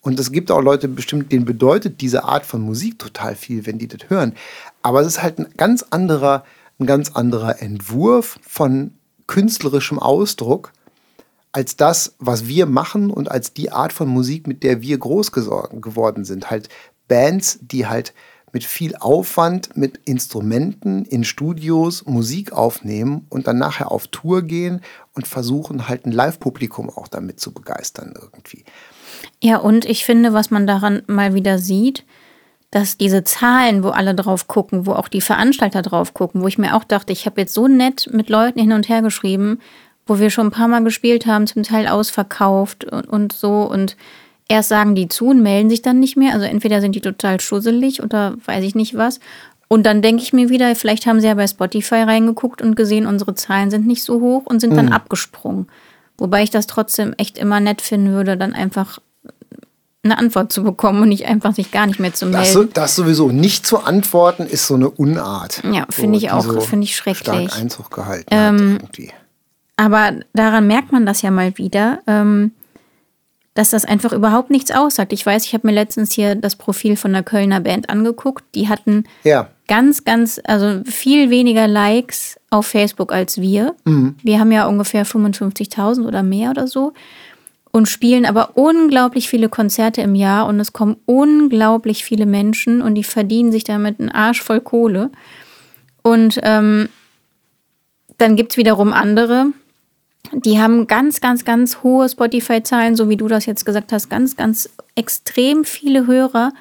[0.01, 3.79] Und es gibt auch Leute bestimmt, denen bedeutet diese Art von Musik total viel, wenn
[3.79, 4.33] die das hören.
[4.81, 6.43] Aber es ist halt ein ganz anderer,
[6.79, 8.91] ein ganz anderer Entwurf von
[9.29, 10.73] künstlerischem Ausdruck
[11.51, 15.31] als das, was wir machen und als die Art von Musik, mit der wir groß
[15.31, 16.49] geworden sind.
[16.49, 16.67] Halt
[17.07, 18.15] Bands, die halt
[18.53, 24.81] mit viel Aufwand, mit Instrumenten in Studios Musik aufnehmen und dann nachher auf Tour gehen
[25.13, 28.65] und versuchen halt ein Live-Publikum auch damit zu begeistern irgendwie.
[29.43, 32.03] Ja, und ich finde, was man daran mal wieder sieht,
[32.71, 36.57] dass diese Zahlen, wo alle drauf gucken, wo auch die Veranstalter drauf gucken, wo ich
[36.57, 39.59] mir auch dachte, ich habe jetzt so nett mit Leuten hin und her geschrieben,
[40.05, 43.95] wo wir schon ein paar Mal gespielt haben, zum Teil ausverkauft und, und so und
[44.47, 46.33] erst sagen die zu und melden sich dann nicht mehr.
[46.33, 49.19] Also entweder sind die total schusselig oder weiß ich nicht was.
[49.67, 53.05] Und dann denke ich mir wieder, vielleicht haben sie ja bei Spotify reingeguckt und gesehen,
[53.05, 54.93] unsere Zahlen sind nicht so hoch und sind dann mhm.
[54.93, 55.67] abgesprungen.
[56.17, 58.99] Wobei ich das trotzdem echt immer nett finden würde, dann einfach
[60.03, 62.69] eine Antwort zu bekommen und nicht einfach sich gar nicht mehr zu melden.
[62.73, 65.61] Das, das sowieso nicht zu antworten ist so eine Unart.
[65.69, 67.49] Ja, finde so, ich auch, so finde ich schrecklich.
[67.49, 68.77] Stark Einzug gehalten ähm,
[69.75, 72.51] Aber daran merkt man das ja mal wieder, ähm,
[73.55, 75.11] dass das einfach überhaupt nichts aussagt.
[75.11, 78.45] Ich weiß, ich habe mir letztens hier das Profil von einer Kölner Band angeguckt.
[78.55, 79.49] Die hatten ja.
[79.67, 83.75] ganz, ganz, also viel weniger Likes auf Facebook als wir.
[83.83, 84.15] Mhm.
[84.23, 86.93] Wir haben ja ungefähr 55.000 oder mehr oder so
[87.71, 92.95] und spielen aber unglaublich viele Konzerte im Jahr und es kommen unglaublich viele Menschen und
[92.95, 95.11] die verdienen sich damit einen Arsch voll Kohle.
[96.01, 96.89] Und ähm,
[98.17, 99.47] dann gibt es wiederum andere,
[100.31, 104.35] die haben ganz, ganz, ganz hohe Spotify-Zahlen, so wie du das jetzt gesagt hast, ganz,
[104.35, 106.51] ganz extrem viele Hörer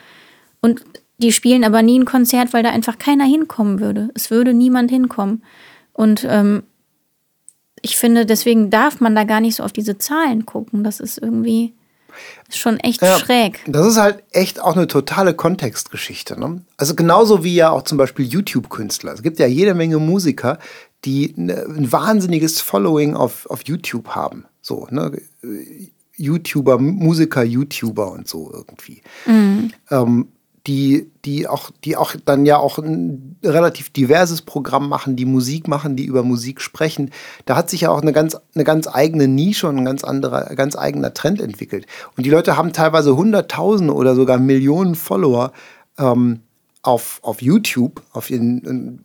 [0.60, 0.82] und
[1.18, 4.10] die spielen aber nie ein Konzert, weil da einfach keiner hinkommen würde.
[4.14, 5.42] Es würde niemand hinkommen.
[5.92, 6.62] Und ähm,
[7.88, 10.84] ich finde, deswegen darf man da gar nicht so auf diese Zahlen gucken.
[10.84, 11.72] Das ist irgendwie
[12.50, 13.60] schon echt ja, schräg.
[13.66, 16.38] Das ist halt echt auch eine totale Kontextgeschichte.
[16.38, 16.62] Ne?
[16.76, 19.12] Also genauso wie ja auch zum Beispiel YouTube-Künstler.
[19.12, 20.58] Es gibt ja jede Menge Musiker,
[21.04, 24.46] die ein wahnsinniges Following auf, auf YouTube haben.
[24.60, 25.12] So, ne?
[26.16, 29.02] YouTuber, Musiker, YouTuber und so irgendwie.
[29.26, 29.72] Mhm.
[29.90, 30.28] Ähm,
[30.68, 35.66] die, die, auch, die auch dann ja auch ein relativ diverses Programm machen, die Musik
[35.66, 37.10] machen, die über Musik sprechen.
[37.46, 40.54] Da hat sich ja auch eine ganz, eine ganz eigene Nische und ein ganz anderer,
[40.54, 41.86] ganz eigener Trend entwickelt.
[42.16, 45.52] Und die Leute haben teilweise Hunderttausende oder sogar Millionen Follower
[45.98, 46.40] ähm,
[46.82, 49.04] auf, auf YouTube, auf ihren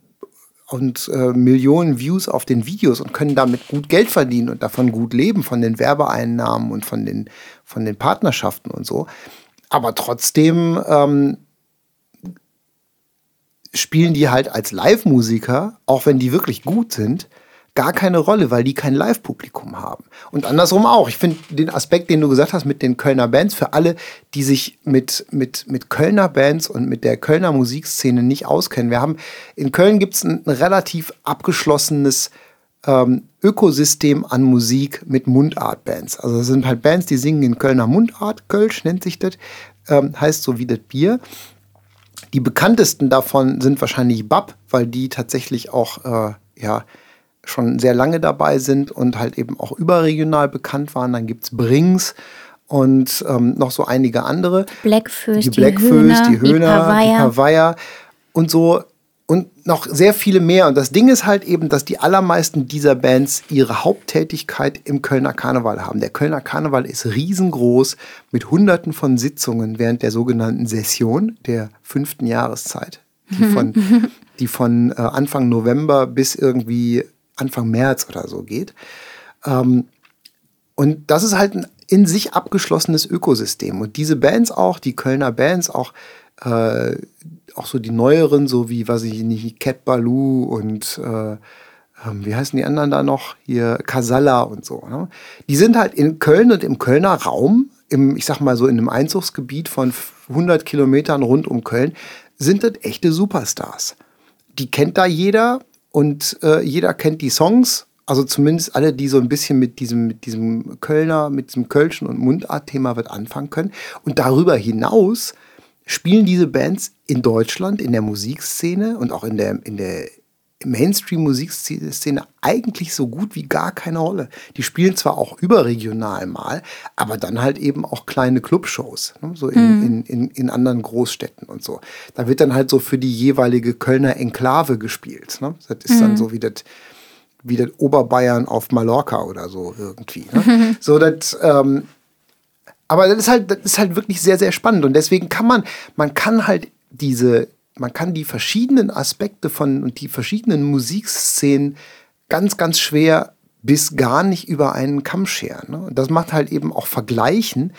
[0.66, 4.92] und äh, Millionen Views auf den Videos und können damit gut Geld verdienen und davon
[4.92, 7.30] gut leben, von den Werbeeinnahmen und von den,
[7.64, 9.06] von den Partnerschaften und so.
[9.68, 11.38] Aber trotzdem ähm,
[13.74, 17.28] spielen die halt als Live-Musiker, auch wenn die wirklich gut sind,
[17.74, 20.04] gar keine Rolle, weil die kein Live-Publikum haben.
[20.30, 21.08] Und andersrum auch.
[21.08, 23.96] Ich finde den Aspekt, den du gesagt hast mit den Kölner Bands, für alle,
[24.34, 28.90] die sich mit, mit, mit Kölner Bands und mit der Kölner Musikszene nicht auskennen.
[28.90, 29.16] Wir haben
[29.56, 32.30] in Köln gibt es ein, ein, relativ abgeschlossenes
[32.86, 36.20] ähm, Ökosystem an Musik mit Mundartbands.
[36.20, 39.32] Also das sind halt Bands, die singen in Kölner Mundart, Kölsch nennt sich das,
[39.88, 41.18] ähm, heißt so wie das Bier.
[42.34, 46.84] Die bekanntesten davon sind wahrscheinlich Bab, weil die tatsächlich auch äh, ja,
[47.44, 51.12] schon sehr lange dabei sind und halt eben auch überregional bekannt waren.
[51.12, 52.16] Dann gibt es Brings
[52.66, 54.66] und ähm, noch so einige andere.
[54.82, 57.76] Blackfist, die, Blackfist, die Höhner, die Pavaya
[58.32, 58.82] und so
[59.26, 60.68] und noch sehr viele mehr.
[60.68, 65.32] Und das Ding ist halt eben, dass die allermeisten dieser Bands ihre Haupttätigkeit im Kölner
[65.32, 66.00] Karneval haben.
[66.00, 67.96] Der Kölner Karneval ist riesengroß
[68.30, 73.00] mit Hunderten von Sitzungen während der sogenannten Session der fünften Jahreszeit,
[73.30, 73.72] die von,
[74.40, 77.04] die von äh, Anfang November bis irgendwie
[77.36, 78.74] Anfang März oder so geht.
[79.46, 79.88] Ähm,
[80.74, 83.80] und das ist halt ein in sich abgeschlossenes Ökosystem.
[83.80, 85.92] Und diese Bands auch, die Kölner Bands, auch
[86.42, 86.96] äh,
[87.54, 91.36] auch so die neueren, so wie, weiß ich nicht, Cat Baloo und äh,
[92.04, 93.36] ähm, wie heißen die anderen da noch?
[93.44, 94.86] Hier Casalla und so.
[94.88, 95.08] Ne?
[95.48, 98.78] Die sind halt in Köln und im Kölner Raum, im, ich sag mal so in
[98.78, 99.92] einem Einzugsgebiet von
[100.28, 101.92] 100 Kilometern rund um Köln,
[102.36, 103.96] sind das echte Superstars.
[104.58, 107.86] Die kennt da jeder und äh, jeder kennt die Songs.
[108.06, 112.06] Also zumindest alle, die so ein bisschen mit diesem, mit diesem Kölner, mit diesem Kölschen
[112.06, 113.72] und Mundart-Thema wird anfangen können.
[114.04, 115.34] Und darüber hinaus
[115.84, 120.08] spielen diese Bands in Deutschland, in der Musikszene und auch in der, in der
[120.64, 124.28] Mainstream-Musikszene eigentlich so gut wie gar keine Rolle.
[124.56, 126.62] Die spielen zwar auch überregional mal,
[126.96, 129.32] aber dann halt eben auch kleine Clubshows, ne?
[129.34, 129.86] so in, mhm.
[129.86, 131.80] in, in, in, anderen Großstädten und so.
[132.14, 135.38] Da wird dann halt so für die jeweilige Kölner Enklave gespielt.
[135.40, 135.54] Ne?
[135.68, 136.00] Das ist mhm.
[136.00, 136.64] dann so wie das
[137.44, 140.24] wie das Oberbayern auf Mallorca oder so irgendwie.
[140.32, 140.76] Ne?
[140.80, 141.84] so, das, ähm,
[142.88, 144.84] aber das ist halt, das ist halt wirklich sehr, sehr spannend.
[144.84, 145.64] Und deswegen kann man,
[145.96, 151.76] man kann halt diese, man kann die verschiedenen Aspekte von und die verschiedenen Musikszenen
[152.28, 155.70] ganz, ganz schwer bis gar nicht über einen Kamm scheren.
[155.70, 155.78] Ne?
[155.78, 157.72] Und das macht halt eben auch Vergleichen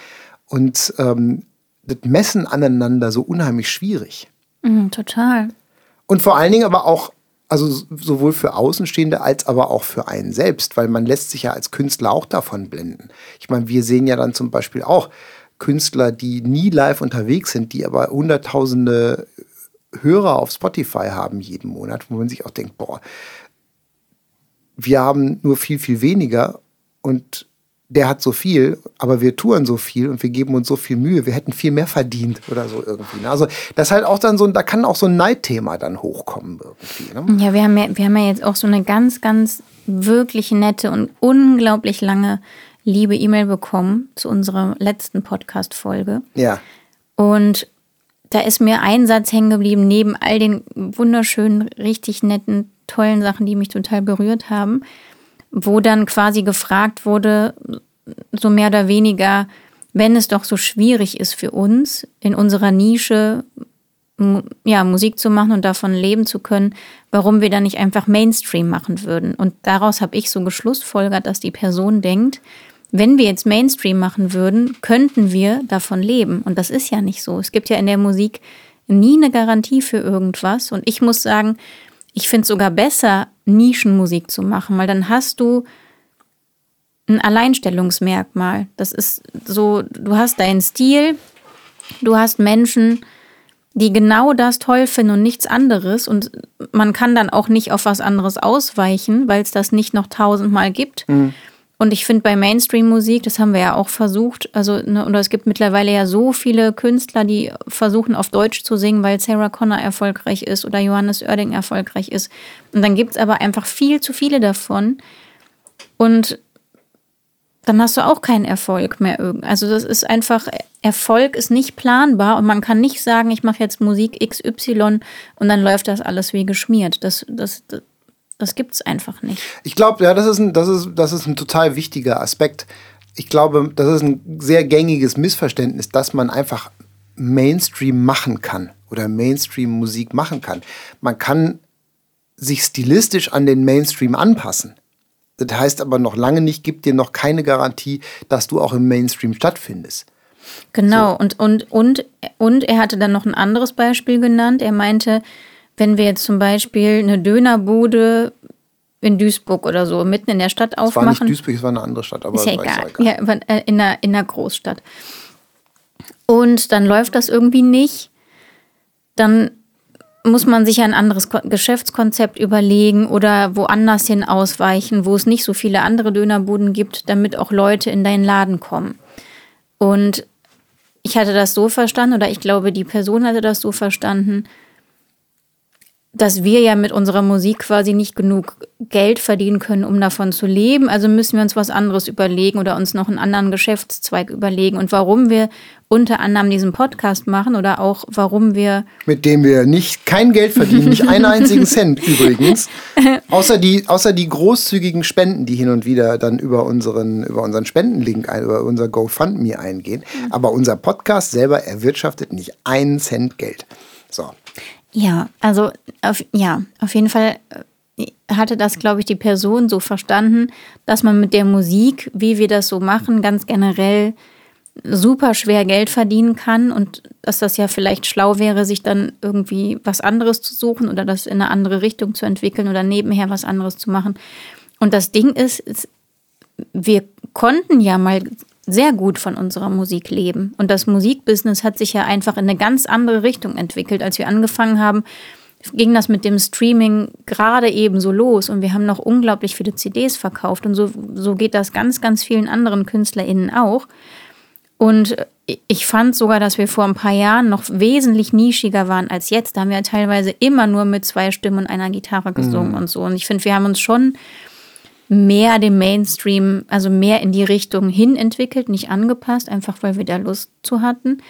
[0.48, 1.44] und ähm,
[1.84, 4.28] das Messen aneinander so unheimlich schwierig.
[4.64, 5.50] Mhm, total.
[6.08, 7.12] Und vor allen Dingen aber auch
[7.48, 11.54] also sowohl für Außenstehende als aber auch für einen selbst, weil man lässt sich ja
[11.54, 13.10] als Künstler auch davon blenden.
[13.40, 15.10] Ich meine, wir sehen ja dann zum Beispiel auch
[15.58, 19.28] Künstler, die nie live unterwegs sind, die aber hunderttausende
[20.02, 23.00] Hörer auf Spotify haben jeden Monat, wo man sich auch denkt, boah,
[24.76, 26.60] wir haben nur viel, viel weniger
[27.02, 27.48] und
[27.88, 30.98] der hat so viel, aber wir touren so viel und wir geben uns so viel
[30.98, 33.22] Mühe, wir hätten viel mehr verdient oder so irgendwie.
[33.22, 33.30] Ne?
[33.30, 36.60] Also das ist halt auch dann so, da kann auch so ein Neidthema dann hochkommen
[36.64, 37.34] irgendwie.
[37.34, 37.44] Ne?
[37.44, 40.90] Ja, wir haben ja, wir haben ja jetzt auch so eine ganz, ganz wirklich nette
[40.90, 42.42] und unglaublich lange
[42.84, 46.22] liebe E-Mail bekommen zu unserer letzten Podcast-Folge.
[46.34, 46.60] Ja.
[47.16, 47.68] Und
[48.32, 53.46] da ist mir ein Satz hängen geblieben, neben all den wunderschönen, richtig netten, tollen Sachen,
[53.46, 54.82] die mich total berührt haben
[55.52, 57.54] wo dann quasi gefragt wurde,
[58.32, 59.48] so mehr oder weniger,
[59.94, 63.44] wenn es doch so schwierig ist für uns, in unserer Nische
[64.64, 66.74] ja, Musik zu machen und davon leben zu können,
[67.12, 69.36] warum wir dann nicht einfach Mainstream machen würden.
[69.36, 72.42] Und daraus habe ich so geschlussfolgert, dass die Person denkt,
[72.92, 76.44] wenn wir jetzt Mainstream machen würden, könnten wir davon leben.
[76.46, 77.40] Und das ist ja nicht so.
[77.40, 78.40] Es gibt ja in der Musik
[78.88, 80.72] nie eine Garantie für irgendwas.
[80.72, 81.58] Und ich muss sagen,
[82.16, 85.66] ich finde es sogar besser, Nischenmusik zu machen, weil dann hast du
[87.08, 88.68] ein Alleinstellungsmerkmal.
[88.78, 91.18] Das ist so, du hast deinen Stil,
[92.02, 93.06] du hast Menschen,
[93.74, 96.08] die genau das toll finden und nichts anderes.
[96.08, 96.32] Und
[96.72, 100.72] man kann dann auch nicht auf was anderes ausweichen, weil es das nicht noch tausendmal
[100.72, 101.08] gibt.
[101.10, 101.34] Mhm.
[101.78, 105.30] Und ich finde bei Mainstream-Musik, das haben wir ja auch versucht, also, ne, oder es
[105.30, 109.80] gibt mittlerweile ja so viele Künstler, die versuchen auf Deutsch zu singen, weil Sarah Connor
[109.80, 112.32] erfolgreich ist oder Johannes Oerding erfolgreich ist.
[112.74, 115.00] Und dann gibt es aber einfach viel zu viele davon.
[115.98, 116.40] Und
[117.66, 119.18] dann hast du auch keinen Erfolg mehr.
[119.42, 120.48] Also das ist einfach,
[120.82, 125.00] Erfolg ist nicht planbar und man kann nicht sagen, ich mache jetzt Musik XY
[125.36, 127.04] und dann läuft das alles wie geschmiert.
[127.04, 127.82] Das, das, das
[128.56, 129.42] gibt es einfach nicht.
[129.64, 132.68] Ich glaube, ja, das ist, ein, das, ist, das ist ein total wichtiger Aspekt.
[133.16, 136.72] Ich glaube, das ist ein sehr gängiges Missverständnis, dass man einfach
[137.16, 140.62] Mainstream machen kann oder Mainstream-Musik machen kann.
[141.00, 141.60] Man kann
[142.36, 144.76] sich stilistisch an den Mainstream anpassen.
[145.38, 148.88] Das heißt aber noch lange nicht, gibt dir noch keine Garantie, dass du auch im
[148.88, 150.06] Mainstream stattfindest.
[150.74, 151.18] Genau, so.
[151.20, 152.06] und, und, und,
[152.38, 154.62] und er hatte dann noch ein anderes Beispiel genannt.
[154.62, 155.22] Er meinte,
[155.78, 158.34] wenn wir jetzt zum Beispiel eine Dönerbude
[159.02, 161.10] in Duisburg oder so, mitten in der Stadt aufmachen.
[161.10, 162.88] Es war nicht Duisburg, es war eine andere Stadt, aber ist ja egal.
[162.90, 163.06] egal.
[163.06, 163.12] Ja,
[163.48, 164.82] äh, in einer, in einer Großstadt.
[166.26, 168.10] Und dann läuft das irgendwie nicht.
[169.16, 169.52] Dann
[170.24, 175.54] muss man sich ein anderes Geschäftskonzept überlegen oder woanders hin ausweichen, wo es nicht so
[175.54, 178.98] viele andere Dönerbuden gibt, damit auch Leute in deinen Laden kommen.
[179.78, 180.26] Und
[181.04, 184.46] ich hatte das so verstanden, oder ich glaube, die Person hatte das so verstanden,
[186.16, 190.46] dass wir ja mit unserer Musik quasi nicht genug Geld verdienen können, um davon zu
[190.46, 190.88] leben.
[190.88, 194.78] Also müssen wir uns was anderes überlegen oder uns noch einen anderen Geschäftszweig überlegen.
[194.78, 195.50] Und warum wir
[195.90, 198.86] unter anderem diesen Podcast machen oder auch warum wir.
[199.06, 202.70] Mit dem wir nicht kein Geld verdienen, nicht einen einzigen Cent übrigens.
[203.30, 207.66] Außer die, außer die großzügigen Spenden, die hin und wieder dann über unseren, über unseren
[207.66, 210.04] Spendenlink, über unser GoFundMe eingehen.
[210.30, 213.66] Aber unser Podcast selber erwirtschaftet nicht einen Cent Geld.
[214.10, 214.32] So.
[214.96, 215.72] Ja, also
[216.02, 217.36] auf, ja, auf jeden Fall
[217.98, 220.48] äh, hatte das, glaube ich, die Person so verstanden,
[220.86, 224.14] dass man mit der Musik, wie wir das so machen, ganz generell
[224.84, 229.80] super schwer Geld verdienen kann und dass das ja vielleicht schlau wäre, sich dann irgendwie
[229.84, 233.44] was anderes zu suchen oder das in eine andere Richtung zu entwickeln oder nebenher was
[233.44, 234.16] anderes zu machen.
[234.80, 235.90] Und das Ding ist, ist
[236.72, 238.24] wir konnten ja mal
[238.68, 240.54] sehr gut von unserer Musik leben.
[240.58, 244.02] Und das Musikbusiness hat sich ja einfach in eine ganz andere Richtung entwickelt.
[244.02, 245.04] Als wir angefangen haben,
[245.74, 249.74] ging das mit dem Streaming gerade eben so los und wir haben noch unglaublich viele
[249.74, 253.88] CDs verkauft und so, so geht das ganz, ganz vielen anderen KünstlerInnen auch.
[254.78, 255.16] Und
[255.68, 259.56] ich fand sogar, dass wir vor ein paar Jahren noch wesentlich nischiger waren als jetzt.
[259.56, 262.78] Da haben wir ja teilweise immer nur mit zwei Stimmen und einer Gitarre gesungen mhm.
[262.78, 263.04] und so.
[263.04, 264.14] Und ich finde, wir haben uns schon
[265.08, 270.06] mehr dem Mainstream, also mehr in die Richtung hin entwickelt, nicht angepasst, einfach weil wir
[270.06, 271.22] da Lust zu hatten.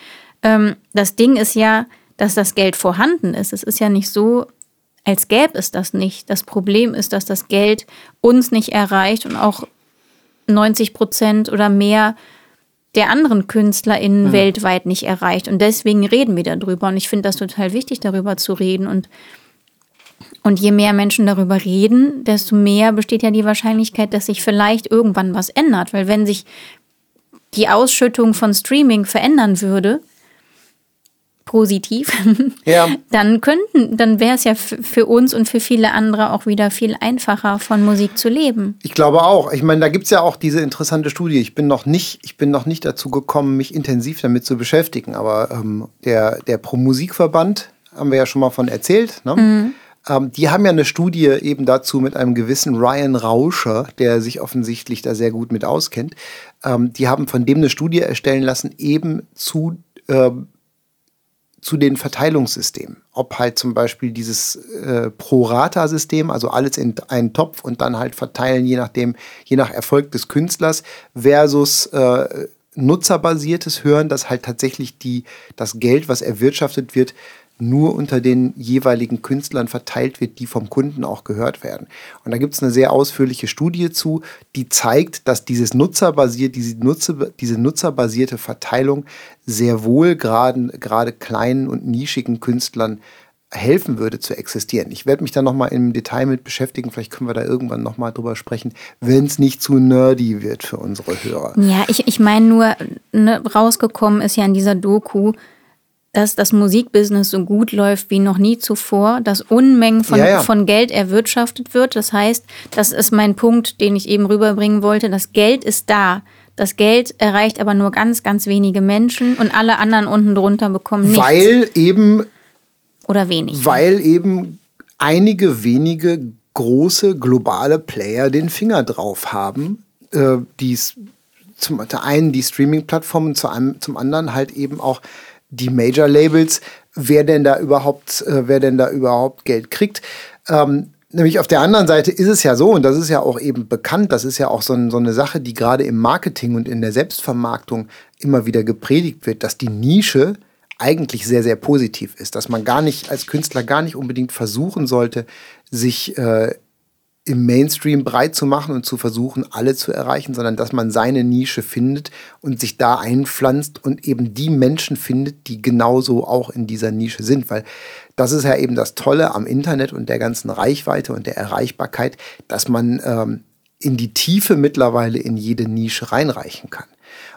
[0.43, 1.86] Ähm, das Ding ist ja,
[2.17, 3.51] dass das Geld vorhanden ist.
[3.51, 4.45] Es ist ja nicht so,
[5.03, 6.30] als gäbe es das nicht.
[6.30, 7.86] Das Problem ist, dass das Geld
[8.21, 9.67] uns nicht erreicht und auch
[10.47, 12.15] 90 Prozent oder mehr
[12.95, 14.32] der anderen KünstlerInnen mhm.
[14.32, 15.47] weltweit nicht erreicht.
[15.47, 16.88] Und deswegen reden wir darüber.
[16.88, 18.88] Und ich finde das total wichtig, darüber zu reden.
[18.88, 19.09] Und
[20.45, 24.91] und je mehr Menschen darüber reden, desto mehr besteht ja die Wahrscheinlichkeit, dass sich vielleicht
[24.91, 25.91] irgendwann was ändert.
[25.91, 26.45] Weil wenn sich
[27.55, 30.01] die Ausschüttung von Streaming verändern würde,
[31.45, 32.11] positiv,
[32.65, 32.87] ja.
[33.09, 36.95] dann könnten, dann wäre es ja für uns und für viele andere auch wieder viel
[36.99, 38.77] einfacher, von Musik zu leben.
[38.83, 39.51] Ich glaube auch.
[39.51, 41.39] Ich meine, da gibt es ja auch diese interessante Studie.
[41.39, 45.15] Ich bin noch nicht, ich bin noch nicht dazu gekommen, mich intensiv damit zu beschäftigen.
[45.15, 49.35] Aber ähm, der, der Pro Musikverband, haben wir ja schon mal von erzählt, ne?
[49.35, 49.73] Mhm
[50.07, 54.41] ähm, die haben ja eine Studie eben dazu mit einem gewissen Ryan Rauscher, der sich
[54.41, 56.15] offensichtlich da sehr gut mit auskennt.
[56.63, 59.77] Ähm, die haben von dem eine Studie erstellen lassen, eben zu,
[60.07, 60.31] äh,
[61.61, 63.01] zu den Verteilungssystemen.
[63.11, 68.13] Ob halt zum Beispiel dieses äh, Pro-Rata-System, also alles in einen Topf und dann halt
[68.15, 70.83] verteilen, je nachdem, je nach Erfolg des Künstlers,
[71.15, 75.23] versus äh, nutzerbasiertes Hören, dass halt tatsächlich die,
[75.55, 77.15] das Geld, was erwirtschaftet wird,
[77.57, 81.87] nur unter den jeweiligen Künstlern verteilt wird, die vom Kunden auch gehört werden.
[82.23, 84.21] Und da gibt es eine sehr ausführliche Studie zu,
[84.55, 89.05] die zeigt, dass dieses Nutzerbasiert, diese, Nutzer, diese nutzerbasierte Verteilung
[89.45, 92.99] sehr wohl gerade kleinen und nischigen Künstlern
[93.51, 94.91] helfen würde zu existieren.
[94.91, 96.91] Ich werde mich da nochmal im Detail mit beschäftigen.
[96.91, 100.77] Vielleicht können wir da irgendwann nochmal drüber sprechen, wenn es nicht zu nerdy wird für
[100.77, 101.53] unsere Hörer.
[101.57, 102.75] Ja, ich, ich meine nur,
[103.13, 105.33] ne, rausgekommen ist ja in dieser Doku,
[106.16, 110.41] dass das Musikbusiness so gut läuft wie noch nie zuvor, dass Unmengen von, ja, ja.
[110.41, 111.97] von Geld erwirtschaftet wird.
[111.97, 115.09] Das heißt, das ist mein Punkt, den ich eben rüberbringen wollte.
[115.09, 116.24] Das Geld ist da.
[116.55, 121.03] Das Geld erreicht aber nur ganz, ganz wenige Menschen und alle anderen unten drunter bekommen
[121.03, 121.20] nichts.
[121.20, 122.26] Weil eben.
[123.09, 123.66] Oder wenig.
[123.66, 124.59] Weil eben
[124.97, 130.80] einige wenige große globale Player den Finger drauf haben, äh, die
[131.57, 135.01] zum einen die Streaming-Plattformen, zum anderen halt eben auch
[135.49, 136.61] die Major-Labels,
[136.95, 140.01] wer denn da überhaupt, äh, wer denn da überhaupt Geld kriegt.
[140.47, 143.39] Ähm, nämlich auf der anderen Seite ist es ja so, und das ist ja auch
[143.39, 146.55] eben bekannt, das ist ja auch so, ein, so eine Sache, die gerade im Marketing
[146.55, 147.87] und in der Selbstvermarktung
[148.19, 150.33] immer wieder gepredigt wird, dass die Nische
[150.77, 154.87] eigentlich sehr, sehr positiv ist, dass man gar nicht als Künstler gar nicht unbedingt versuchen
[154.87, 155.25] sollte,
[155.71, 156.53] sich äh,
[157.28, 161.23] im Mainstream breit zu machen und zu versuchen, alle zu erreichen, sondern dass man seine
[161.23, 166.67] Nische findet und sich da einpflanzt und eben die Menschen findet, die genauso auch in
[166.67, 167.49] dieser Nische sind.
[167.49, 167.63] Weil
[168.15, 172.17] das ist ja eben das Tolle am Internet und der ganzen Reichweite und der Erreichbarkeit,
[172.47, 173.43] dass man ähm,
[173.80, 176.88] in die Tiefe mittlerweile in jede Nische reinreichen kann.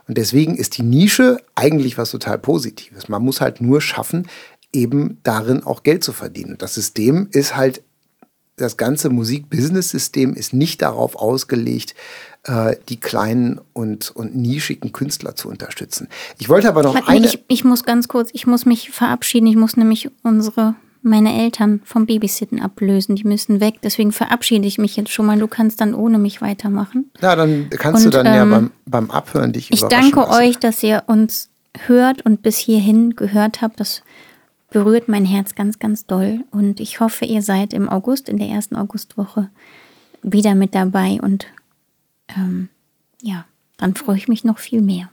[0.06, 3.08] Und deswegen ist die Nische eigentlich was total Positives.
[3.08, 4.28] Man muss halt nur schaffen,
[4.72, 6.52] eben darin auch Geld zu verdienen.
[6.52, 7.82] Und das System ist halt
[8.58, 11.94] das ganze Musik-Business-System ist nicht darauf ausgelegt,
[12.44, 16.08] äh, die kleinen und, und nischigen Künstler zu unterstützen.
[16.38, 17.26] Ich wollte aber noch Warte, eine.
[17.26, 19.46] Ich, ich muss ganz kurz, ich muss mich verabschieden.
[19.46, 23.16] Ich muss nämlich unsere meine Eltern vom Babysitten ablösen.
[23.16, 23.76] Die müssen weg.
[23.82, 25.38] Deswegen verabschiede ich mich jetzt schon mal.
[25.38, 27.10] Du kannst dann ohne mich weitermachen.
[27.20, 30.42] Ja, dann kannst und, du dann ähm, ja beim, beim Abhören dich Ich danke lassen.
[30.42, 31.50] euch, dass ihr uns
[31.86, 33.78] hört und bis hierhin gehört habt.
[33.80, 34.02] Das
[34.70, 36.44] berührt mein Herz ganz, ganz doll.
[36.50, 39.48] Und ich hoffe, ihr seid im August, in der ersten Augustwoche,
[40.22, 41.18] wieder mit dabei.
[41.22, 41.46] Und
[42.36, 42.68] ähm,
[43.22, 43.44] ja,
[43.76, 45.08] dann freue ich mich noch viel mehr.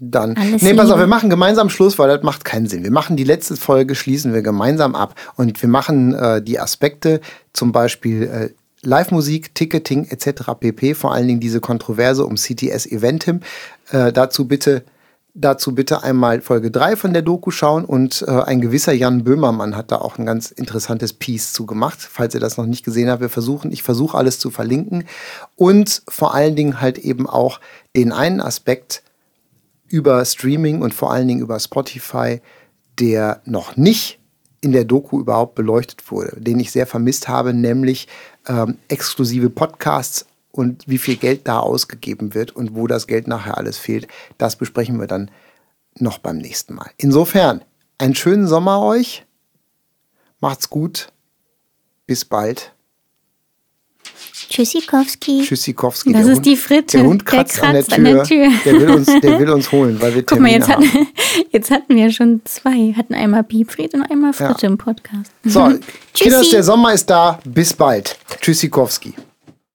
[0.00, 0.36] Dann.
[0.36, 2.84] Alles nee, pass auf, wir machen gemeinsam Schluss, weil das macht keinen Sinn.
[2.84, 5.14] Wir machen die letzte Folge, schließen wir gemeinsam ab.
[5.36, 7.20] Und wir machen äh, die Aspekte,
[7.52, 8.50] zum Beispiel äh,
[8.86, 10.52] Live-Musik, Ticketing etc.
[10.58, 10.94] pp.
[10.94, 13.40] Vor allen Dingen diese Kontroverse um CTS Eventim.
[13.90, 14.84] Äh, dazu bitte
[15.36, 19.76] Dazu bitte einmal Folge 3 von der Doku schauen und äh, ein gewisser Jan Böhmermann
[19.76, 21.98] hat da auch ein ganz interessantes Piece zu gemacht.
[21.98, 25.04] Falls ihr das noch nicht gesehen habt, wir versuchen, ich versuche alles zu verlinken
[25.56, 27.58] und vor allen Dingen halt eben auch
[27.96, 29.02] den einen Aspekt
[29.88, 32.40] über Streaming und vor allen Dingen über Spotify,
[33.00, 34.20] der noch nicht
[34.60, 38.06] in der Doku überhaupt beleuchtet wurde, den ich sehr vermisst habe, nämlich
[38.46, 43.58] ähm, exklusive Podcasts und wie viel Geld da ausgegeben wird und wo das Geld nachher
[43.58, 44.06] alles fehlt,
[44.38, 45.30] das besprechen wir dann
[45.98, 46.90] noch beim nächsten Mal.
[46.96, 47.64] Insofern,
[47.98, 49.24] einen schönen Sommer euch.
[50.40, 51.08] Macht's gut.
[52.06, 52.72] Bis bald.
[54.50, 55.42] Tschüssikowski.
[55.44, 56.12] Tschüssikowski.
[56.12, 56.98] Das ist Hund, die Fritte.
[56.98, 58.46] Der Hund kratzt, der kratzt an, der Tür.
[58.46, 58.72] an, der Tür.
[58.72, 60.84] Der will uns, der will uns holen, weil wir Guck mal, jetzt, hatten,
[61.50, 62.92] jetzt hatten wir schon zwei.
[62.96, 64.68] Hatten einmal Piepfried und einmal Fritte ja.
[64.68, 65.32] im Podcast.
[65.44, 65.72] So,
[66.14, 67.40] Kinders, der Sommer ist da.
[67.44, 68.16] Bis bald.
[68.40, 69.14] Tschüssikowski.